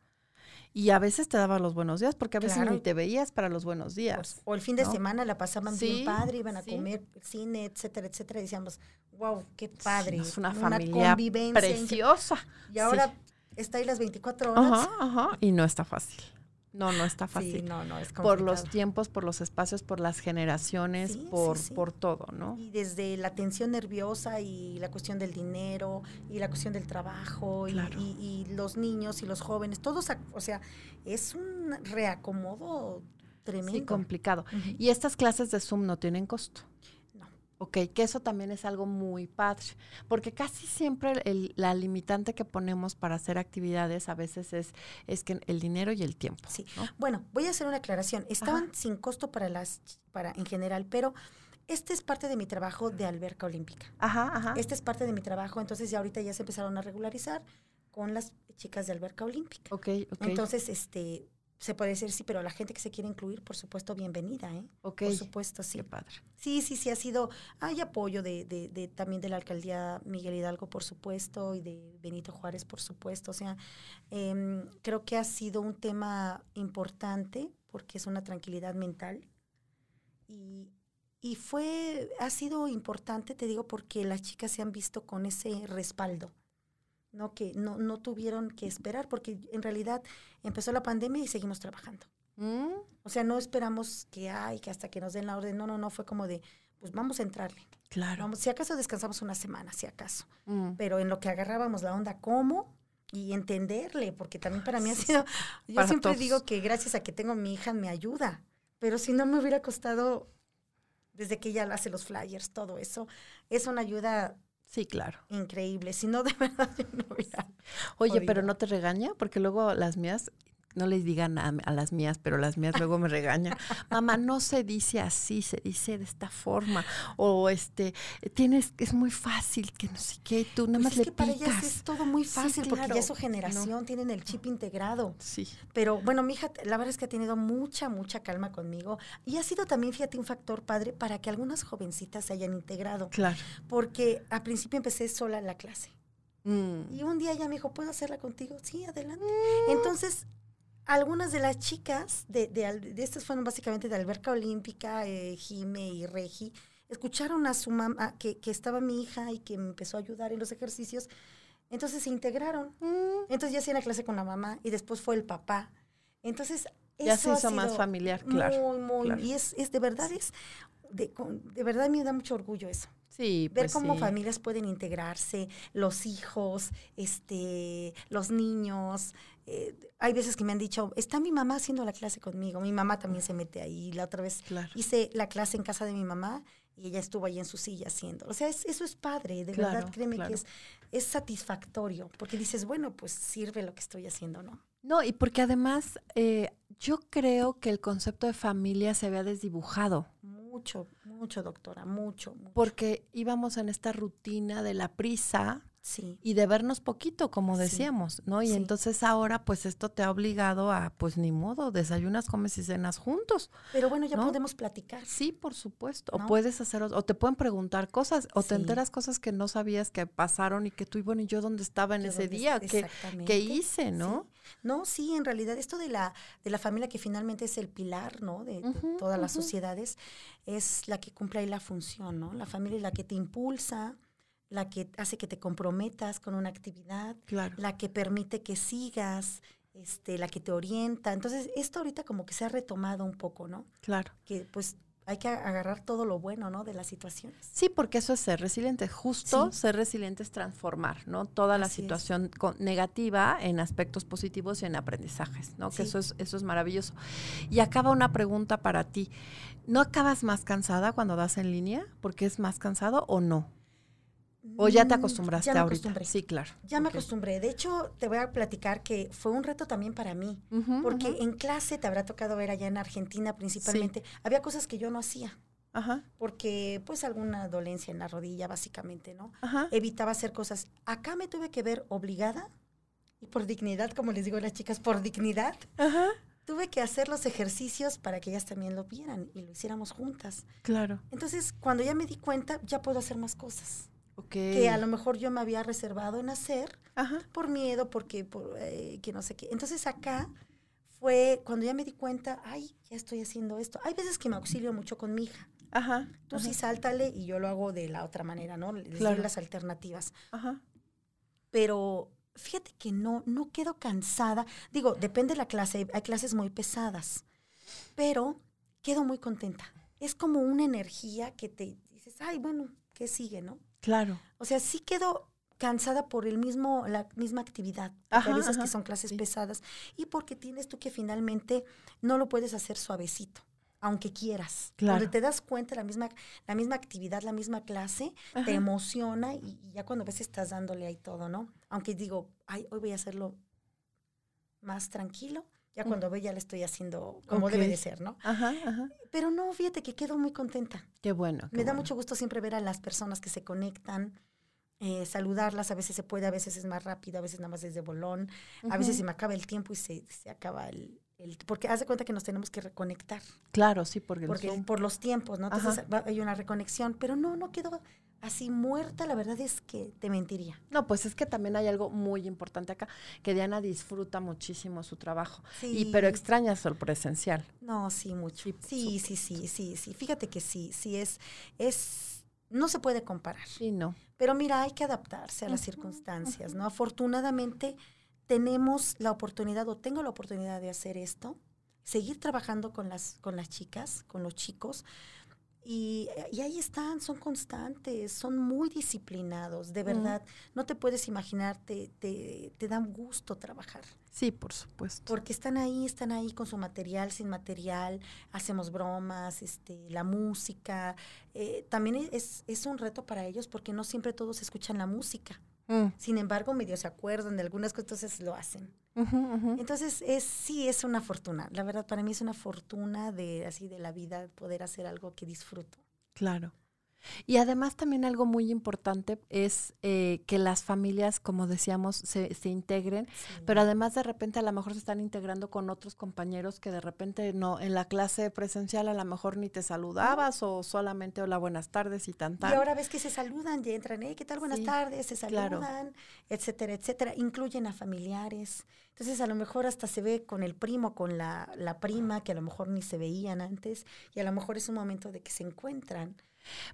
[0.74, 3.50] y a veces te daban los buenos días, porque a veces ni te veías para
[3.50, 4.18] los buenos días.
[4.18, 8.06] Pues, o el fin de semana la pasaban bien padre, iban a comer cine, etcétera,
[8.06, 8.42] etcétera.
[8.42, 8.80] Y decíamos,
[9.18, 10.18] wow, qué padre.
[10.18, 11.18] es una, familia
[11.52, 12.38] preciosa.
[12.72, 13.12] y ahora
[13.56, 14.66] está ahí las 24 horas.
[14.66, 15.38] Ajá, ajá.
[15.42, 16.22] Y no está fácil.
[16.74, 17.62] No, no está fácil.
[17.62, 21.58] Sí, no, no, es por los tiempos, por los espacios, por las generaciones, Sí, por,
[21.58, 21.74] sí.
[21.74, 22.56] por todo, ¿no?
[22.60, 27.68] Y desde la tensión nerviosa y la cuestión del dinero y la cuestión del trabajo
[27.68, 28.00] y- Claro.
[28.00, 30.62] y, y los niños y los jóvenes, todos, o sea,
[31.06, 33.02] es un reacomodo
[33.44, 33.72] tremendo.
[33.72, 34.46] Sí, complicado.
[34.78, 36.62] Y estas clases de Zoom no tienen costo.
[37.60, 39.66] Ok, que eso también es algo muy padre,
[40.08, 44.74] porque casi siempre el- la limitante que ponemos para hacer actividades a veces es,
[45.08, 46.48] es que el dinero y el tiempo.
[46.50, 46.66] Sí.
[46.76, 46.84] ¿no?
[47.00, 48.26] Bueno, voy a hacer una aclaración.
[48.30, 48.74] Estaban Ajá.
[48.74, 51.16] sin costo para las, para en general, pero
[51.68, 53.88] este es parte de mi trabajo de alberca olímpica.
[53.98, 54.54] Ajá, ajá.
[54.56, 57.44] Este es parte de mi trabajo, entonces ya ahorita ya se empezaron a regularizar
[57.90, 59.74] con las chicas de alberca olímpica.
[59.74, 60.22] Ok, ok.
[60.22, 61.28] Entonces, este,
[61.60, 64.64] se puede decir sí, pero la gente que se quiere incluir, por supuesto, bienvenida, ¿eh?
[64.84, 65.04] ok.
[65.04, 65.80] Por supuesto, sí.
[65.80, 66.14] Qué padre.
[66.36, 70.36] Sí, sí, sí, ha sido, hay apoyo de, de, de también de la alcaldía Miguel
[70.36, 73.32] Hidalgo, por supuesto, y de Benito Juárez, por supuesto.
[73.32, 73.58] O sea,
[74.12, 79.28] em, creo que ha sido un tema importante porque es una tranquilidad mental.
[80.28, 80.70] Y,
[81.22, 85.66] y fue, ha sido importante, te digo, porque las chicas se han visto con ese
[85.68, 86.32] respaldo.
[87.12, 90.04] No que no, no tuvieron que esperar, porque en realidad
[90.44, 92.06] empezó la pandemia y seguimos trabajando.
[92.36, 92.68] Mm,
[93.04, 95.58] O sea, no esperamos que hay, que hasta que nos den la orden.
[95.58, 96.42] No, no, no, fue como de,
[96.80, 97.68] pues vamos a entrarle.
[97.90, 98.24] claro.
[98.24, 100.26] Vamos, si acaso descansamos una semana, si acaso.
[100.46, 100.74] Mm.
[100.76, 102.76] Pero en lo que agarrábamos la onda, ¿cómo?
[103.12, 105.24] Y entenderle, porque también para mí ha sido,
[105.68, 106.18] yo para siempre todos.
[106.18, 108.44] digo que gracias a que tengo a mi hija me ayuda,
[108.80, 110.30] pero si no me hubiera costado,
[111.14, 113.08] desde que ella hace los flyers, todo eso,
[113.50, 115.20] es una ayuda Sí, claro.
[115.30, 117.48] increíble, si no, de verdad, yo no hubiera.
[117.98, 120.32] Oye, pero no te regaña, porque luego las mías,
[120.78, 123.58] no les digan a, a las mías, pero las mías luego me regañan.
[123.90, 126.86] Mamá, no se dice así, se dice de esta forma.
[127.18, 127.94] O este,
[128.34, 131.06] tienes, es muy fácil, que no sé qué, y tú nada Pues más es le
[131.06, 134.46] que para ellas es todo muy Sí, fácil, porque ya su generación, tienen el chip
[134.46, 135.16] integrado.
[135.20, 135.48] Sí.
[135.74, 139.00] Pero bueno, mi hija, la verdad es que ha tenido mucha, mucha calma conmigo.
[139.26, 143.10] Y ha sido también, fíjate, un factor padre para que algunas jovencitas se hayan integrado.
[143.10, 143.38] Claro.
[143.68, 145.92] Porque al principio empecé sola la clase.
[146.44, 146.94] Mm.
[146.94, 148.58] Y un día ella me dijo, ¿puedo hacerla contigo?
[148.62, 149.26] Sí, adelante.
[149.68, 150.26] Entonces,
[150.88, 156.06] algunas de las chicas, de, de, estas fueron básicamente de Alberca Olímpica, eh, Jime y
[156.06, 156.54] Regi,
[156.90, 160.32] escucharon a su mamá, que, que estaba mi hija y que me empezó a ayudar
[160.32, 161.10] en los ejercicios.
[161.70, 162.74] Entonces se integraron.
[162.80, 163.26] Mm.
[163.30, 165.72] Entonces ya hacía la clase con la mamá y después fue el papá.
[166.24, 166.66] Entonces,
[166.98, 168.58] Ya eso se ha hizo más familiar, claro.
[168.58, 169.06] Muy, muy.
[169.08, 169.22] claro.
[169.22, 170.34] Y es, es de verdad, es,
[170.90, 171.14] de,
[171.54, 172.88] de verdad me da mucho orgullo eso.
[173.10, 174.00] Sí, Ver pues cómo sí.
[174.00, 179.14] familias pueden integrarse, los hijos, este, los niños.
[179.48, 182.60] Eh, hay veces que me han dicho, está mi mamá haciendo la clase conmigo.
[182.62, 183.92] Mi mamá también se mete ahí.
[183.94, 184.70] La otra vez Claro.
[184.76, 186.44] hice la clase en casa de mi mamá
[186.76, 188.28] y ella estuvo ahí en su silla haciendo.
[188.28, 190.28] O sea, es- eso es padre, de Claro, verdad, créeme claro.
[190.30, 190.46] que es,
[190.92, 194.62] es satisfactorio, porque dices, bueno, pues sirve lo que estoy haciendo, ¿no?
[194.84, 200.08] No, y porque además eh, yo creo que el concepto de familia se había desdibujado.
[200.22, 202.34] Mucho, mucho, doctora, mucho.
[202.36, 202.52] mucho.
[202.54, 207.62] porque íbamos en esta rutina de la prisa Sí, y de vernos poquito, como Sí,
[207.62, 208.42] decíamos, ¿no?
[208.42, 208.54] Y sí.
[208.56, 212.98] entonces ahora, pues esto te ha obligado a, pues ni modo, desayunas, comes y cenas
[212.98, 213.50] juntos.
[213.72, 214.26] pero bueno, ya ¿No?
[214.28, 215.06] podemos platicar.
[215.06, 216.12] Sí, por supuesto.
[216.14, 219.90] O puedes hacer, o te pueden preguntar cosas, o te enteras cosas que no sabías
[219.90, 222.38] que pasaron y que tú, y bueno, ¿y yo dónde estaba en Yo ese dónde-
[222.38, 222.60] día?
[222.60, 222.86] ¿Qué,
[223.26, 224.28] qué hice, no?
[224.64, 228.22] No, sí, en realidad esto de la, de la familia que finalmente es el pilar,
[228.22, 228.44] ¿no?
[228.44, 229.98] De, de Ujú, todas las sociedades,
[230.46, 232.34] es la que cumple ahí la función, ¿no?
[232.34, 233.96] La familia es la que te impulsa,
[234.50, 237.56] la que hace que te comprometas con una actividad, Claro.
[237.58, 239.42] la que permite que sigas,
[239.74, 241.14] este, la que te orienta.
[241.14, 243.66] Entonces, esto ahorita como que se ha retomado un poco, ¿no?
[243.82, 244.12] Claro.
[244.26, 246.64] Que pues hay que agarrar todo lo bueno, ¿no?
[246.66, 247.38] De las situaciones.
[247.54, 248.88] Sí, porque eso es ser resiliente.
[248.90, 249.60] Justo Sí.
[249.60, 251.26] ser resiliente es transformar, ¿no?
[251.26, 255.70] Toda la Así situación con- negativa en aspectos positivos y en aprendizajes, ¿no?
[255.72, 256.94] Que eso es, eso es maravilloso.
[257.50, 259.10] Y acaba una pregunta para ti.
[259.66, 261.86] ¿No acabas más cansada cuando das en línea?
[262.02, 263.48] ¿Porque es más cansado o no?
[264.56, 265.90] ¿O ya te Mm, acostumbraste ya me ahorita?
[265.90, 266.06] acostumbré.
[266.06, 266.52] Sí, claro.
[266.68, 267.40] Ya me acostumbré.
[267.40, 270.40] De hecho, te voy a platicar que fue un reto también para mí.
[270.82, 274.90] Porque en clase te habrá tocado ver allá en Argentina principalmente, había cosas que yo
[274.90, 275.38] no hacía,
[275.74, 279.32] Ajá, porque pues alguna dolencia en la rodilla básicamente, ¿no?
[279.42, 279.68] ajá.
[279.72, 280.68] Evitaba hacer cosas.
[280.86, 282.50] Acá me tuve que ver obligada
[283.20, 286.08] y por dignidad, como les digo a las chicas, por dignidad, Ajá,
[286.46, 290.46] tuve que hacer los ejercicios para que ellas también lo vieran y lo hiciéramos juntas.
[290.62, 291.02] claro.
[291.12, 293.90] Entonces, cuando ya me di cuenta, ya puedo hacer más cosas
[294.30, 298.56] Que a lo mejor yo me había reservado en hacer Ajá, por miedo, porque por,
[298.58, 299.48] eh, que no sé qué.
[299.52, 300.30] Entonces acá
[301.00, 303.80] fue cuando ya me di cuenta, ay, ya estoy haciendo esto.
[303.84, 305.48] Hay veces que me auxilio mucho con mi hija.
[305.72, 306.08] ajá.
[306.28, 308.72] Tú sí sáltale y yo lo hago de la otra manera, ¿no?
[308.74, 309.22] Les doy Claro.
[309.22, 310.14] las alternativas.
[310.32, 310.62] Ajá.
[311.52, 314.46] Pero Fíjate que no, no quedo cansada.
[314.72, 317.26] Digo, depende de la clase, hay clases muy pesadas,
[317.96, 318.40] pero
[318.84, 319.74] quedo muy contenta.
[320.00, 323.58] Es como una energía que te dices, ay, bueno, ¿qué sigue, no?
[323.80, 324.20] Claro.
[324.38, 327.92] O sea, sí quedo cansada por el mismo, la misma actividad.
[328.10, 329.64] Ajá, a veces que son clases pesadas.
[329.96, 331.64] Y porque tienes tú que finalmente
[332.02, 333.42] no lo puedes hacer suavecito
[333.80, 334.74] aunque quieras.
[334.76, 334.98] Claro.
[334.98, 336.10] Cuando te das cuenta, la misma,
[336.48, 338.14] la misma actividad, la misma clase,
[338.46, 341.54] te emociona y, ya cuando ves estás dándole ahí todo, ¿no?
[341.70, 343.36] Aunque digo, ay, hoy voy a hacerlo
[344.62, 345.46] más tranquilo,
[345.78, 345.88] ya mm.
[345.88, 348.18] cuando ve ya le estoy haciendo como debe de ser, ¿no?
[348.24, 348.90] Ajá, ajá.
[349.12, 350.84] Pero no, fíjate que quedo muy contenta.
[351.02, 351.50] Qué bueno.
[351.52, 354.20] Me da mucho gusto siempre ver a las personas que se conectan,
[354.80, 357.64] eh, saludarlas, a veces se puede, a veces es más rápido, a veces nada más
[357.64, 358.30] es de bolón,
[358.70, 361.00] a veces se me acaba el tiempo y se, se acaba el,
[361.46, 363.22] porque haz de cuenta que nos tenemos que reconectar.
[363.52, 365.48] Claro, sí, porque, porque por los tiempos, ¿no?
[365.48, 367.82] Entonces hay una reconexión, pero no, no quedó
[368.22, 370.60] así muerta, la verdad es que te mentiría.
[370.70, 372.88] No, pues es que también hay algo muy importante acá,
[373.24, 375.78] que Diana disfruta muchísimo su trabajo, sí.
[375.78, 377.46] y, pero extraña el presencial.
[377.62, 378.50] No, sí, mucho.
[378.68, 381.20] Sí, sí, sí, sí, sí, Fíjate que sí, sí es,
[381.58, 383.48] es, no se puede comparar.
[383.48, 383.96] Sí, no.
[384.18, 386.66] Pero mira, hay que adaptarse a las circunstancias, ¿no?
[386.66, 387.76] Afortunadamente
[388.26, 391.38] tenemos la oportunidad o tengo la oportunidad de hacer esto,
[391.84, 394.84] seguir trabajando con las, con las chicas, con los chicos.
[395.70, 396.08] Y,
[396.42, 400.22] ahí están, son constantes, son muy disciplinados, de verdad.
[400.56, 403.84] No te puedes imaginar, te, te, te dan gusto trabajar.
[404.10, 405.04] Sí, por supuesto.
[405.06, 408.00] Porque están ahí, están ahí con su material, sin material,
[408.32, 410.96] hacemos bromas, este, la música.
[411.34, 415.42] Eh, también es, es un reto para ellos porque no siempre todos escuchan la música.
[415.68, 415.88] Mm.
[415.98, 418.72] Sin embargo, medio se acuerdan de algunas cosas, entonces lo hacen.
[419.60, 421.50] Entonces, es, sí es una fortuna.
[421.52, 425.14] La verdad, para mí es una fortuna de así de la vida poder hacer algo
[425.14, 425.78] que disfruto.
[426.14, 426.52] Claro.
[427.26, 432.50] Y además también algo muy importante es eh, que las familias, como decíamos, se, se
[432.50, 433.08] integren,
[433.46, 436.82] pero además de repente a lo mejor se están integrando con otros compañeros que de
[436.82, 441.38] repente no, en la clase presencial a lo mejor ni te saludabas o solamente hola,
[441.38, 444.16] buenas tardes y tan Y ahora ves que se saludan y entran, ¿eh?
[444.16, 444.40] ¿Qué tal?
[444.40, 445.94] Buenas tardes, se saludan,
[446.30, 447.14] etcétera, etcétera.
[447.16, 448.66] Incluyen a familiares.
[448.90, 452.32] Entonces a lo mejor hasta se ve con el primo, con la, la prima, que
[452.32, 455.22] a lo mejor ni se veían antes, y a lo mejor es un momento de
[455.22, 456.16] que se encuentran.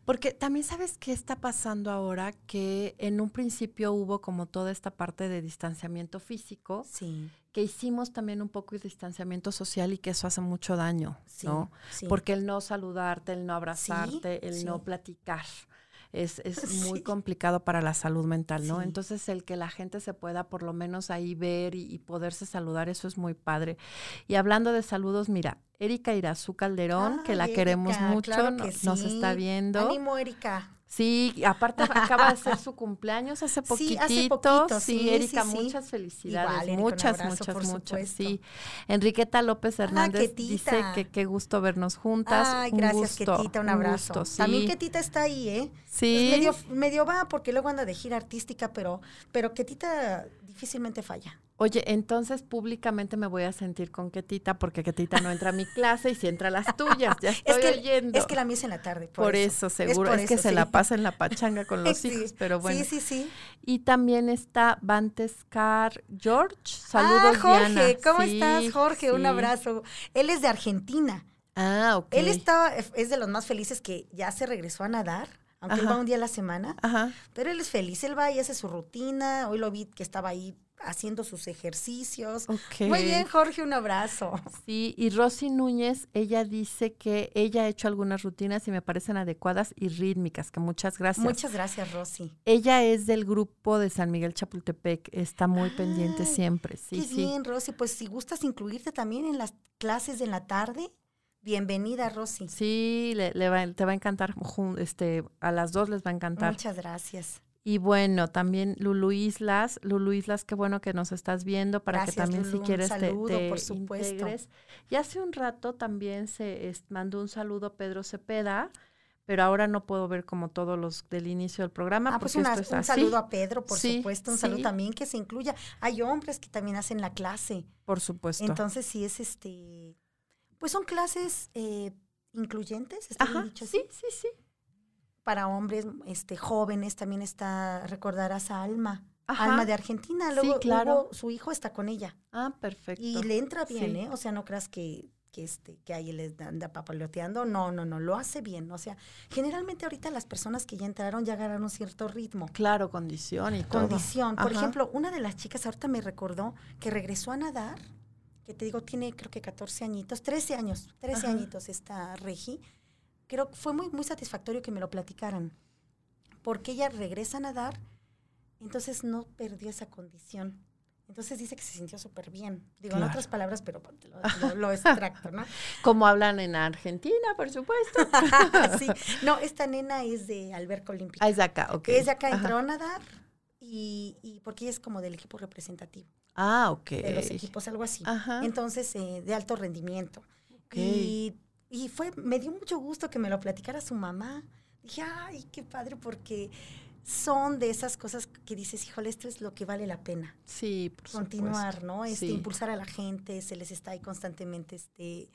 [0.05, 4.91] Porque también sabes qué está pasando ahora, que en un principio hubo como toda esta
[4.91, 7.29] parte de distanciamiento físico, sí.
[7.51, 11.71] que hicimos también un poco de distanciamiento social y que eso hace mucho daño, ¿no?
[12.09, 15.45] Porque el no saludarte, el no abrazarte, el no platicar
[16.13, 18.81] es, es muy complicado para la salud mental, ¿no?
[18.81, 22.87] Entonces, el que la gente se pueda por lo menos ahí ver y, poderse saludar,
[22.87, 23.77] eso es muy padre.
[24.27, 29.79] Y hablando de saludos, mira, Erika Irazú Calderón, que la queremos mucho, nos está viendo.
[29.79, 30.69] Ánimo, Erika.
[30.95, 34.07] Sí, aparte acaba de ser su cumpleaños hace poquitito.
[34.07, 36.77] Sí, hace poquito, sí, Erika, muchas felicidades.
[36.77, 38.09] muchas, muchas, muchas.
[38.09, 38.39] Sí.
[38.87, 42.47] Enriqueta López ah, Hernández dice que qué gusto vernos juntas.
[42.47, 44.23] Ay, gracias, Ketita, un abrazo.
[44.37, 45.71] También Ketita está ahí, ¿eh?
[45.87, 46.29] Sí.
[46.31, 49.01] medio, medio va porque luego anda de gira artística, pero,
[49.31, 51.39] pero Ketita difícilmente falla.
[51.63, 55.65] Oye, entonces públicamente me voy a sentir con Ketita porque Ketita no entra a mi
[55.65, 58.19] clase y si entra a las tuyas, ya estoy es que, oyendo.
[58.19, 59.07] Es que la mía es en la tarde.
[59.07, 59.69] Por, eso.
[59.69, 60.13] seguro.
[60.13, 62.77] Es, que se la pasa en la pachanga con los hijos, pero bueno.
[62.77, 63.31] Sí, sí, sí.
[63.61, 66.57] Y también está Bantescar George.
[66.65, 69.13] Saludos, ah, Jorge, ¿cómo estás, Jorge?
[69.13, 69.83] Un abrazo.
[70.13, 71.25] Él es de Argentina.
[71.55, 72.07] Ah, ok.
[72.11, 75.29] Él estaba, es de los más felices que ya se regresó a nadar
[75.63, 76.75] aunque él va un día a la semana.
[76.81, 77.13] Ajá.
[77.33, 79.47] Pero él es feliz, él va y hace su rutina.
[79.49, 82.47] Hoy lo vi que estaba ahí haciendo sus ejercicios.
[82.79, 84.33] Muy bien, Jorge, un abrazo.
[84.65, 89.17] Sí, y Rosy Núñez, ella dice que ella ha hecho algunas rutinas y me parecen
[89.17, 91.23] adecuadas y rítmicas, que muchas gracias.
[91.23, 92.31] Muchas gracias, Rosy.
[92.45, 96.77] Ella es del grupo de San Miguel Chapultepec, está muy pendiente siempre.
[96.77, 100.91] Sí, qué bien, Rosy, pues si gustas incluirte también en las clases de la tarde.
[101.41, 102.47] Bienvenida, Rosy.
[102.47, 104.33] Sí, le, te va a encantar.
[104.77, 106.53] Este, a las dos les va a encantar.
[106.53, 107.41] Muchas gracias.
[107.65, 112.11] Y bueno, también Lulu Islas, Lulu Islas, qué bueno que nos estás viendo para que
[112.11, 113.13] también si quieres te,
[113.49, 114.27] por supuesto.
[114.89, 118.69] Y hace un rato también se mandó un saludo Pedro Cepeda,
[119.23, 122.13] pero ahora no puedo ver como todos los del inicio del programa.
[122.13, 122.43] Ah, pues un
[122.83, 125.55] saludo a Pedro, por supuesto, un saludo también que se incluya.
[125.79, 127.65] Hay hombres que también hacen la clase.
[127.85, 128.43] Por supuesto.
[128.43, 129.95] Entonces sí es este,
[130.57, 131.93] pues son clases eh,
[132.33, 133.85] incluyentes, ¿está dicho así?
[133.89, 134.42] Sí, sí, sí
[135.23, 139.03] para hombres este, jóvenes también está recordar a Salma.
[139.25, 141.09] Alma de Argentina, luego, claro.
[141.11, 142.15] su hijo está con ella.
[142.33, 143.01] Ah, perfecto.
[143.01, 144.09] Y le entra bien, ¿eh?
[144.11, 147.99] O sea, no creas que, que este que ahí les anda papaloteando, no, no, no,
[147.99, 148.97] lo hace bien, o sea,
[149.29, 152.47] generalmente ahorita las personas que ya entraron ya agarraron un cierto ritmo.
[152.51, 153.87] Claro, condición y todo.
[153.87, 154.35] Condición.
[154.35, 157.79] Por ejemplo, una de las chicas ahorita me recordó que regresó a nadar,
[158.45, 162.59] que te digo, tiene creo que 14 añitos, 13 años, 13 añitos esta Regi.
[163.33, 165.51] Creo que fue muy, muy satisfactorio que me lo platicaran,
[166.43, 167.79] porque ella regresa a nadar,
[168.61, 170.63] entonces no perdió esa condición.
[171.07, 172.63] Entonces dice que se sintió súper bien.
[172.77, 173.81] Digo en otras palabras, pero
[174.41, 175.45] lo, lo, extracto, ¿no?
[175.81, 178.01] Como hablan en Argentina, por supuesto.
[178.77, 178.87] sí.
[179.23, 181.25] No, esta nena es de alberca olímpica.
[181.25, 181.87] Ah, es de acá, ok.
[181.87, 183.01] Es de acá, entró a nadar
[183.59, 186.07] y, y, porque ella es como del equipo representativo.
[186.35, 186.89] Ah, ok.
[186.91, 188.03] De los equipos, algo así.
[188.43, 190.21] Entonces, eh, de alto rendimiento.
[190.75, 191.33] Y,
[191.73, 194.43] y fue, me dio mucho gusto que me lo platicara su mamá.
[194.83, 196.51] Dije, ay, qué padre, porque
[197.03, 200.35] son de esas cosas que dices, híjole, esto es lo que vale la pena.
[200.45, 202.05] Sí, por Continuar, ¿no?
[202.05, 205.31] Este, Impulsar a la gente, se les está ahí constantemente este,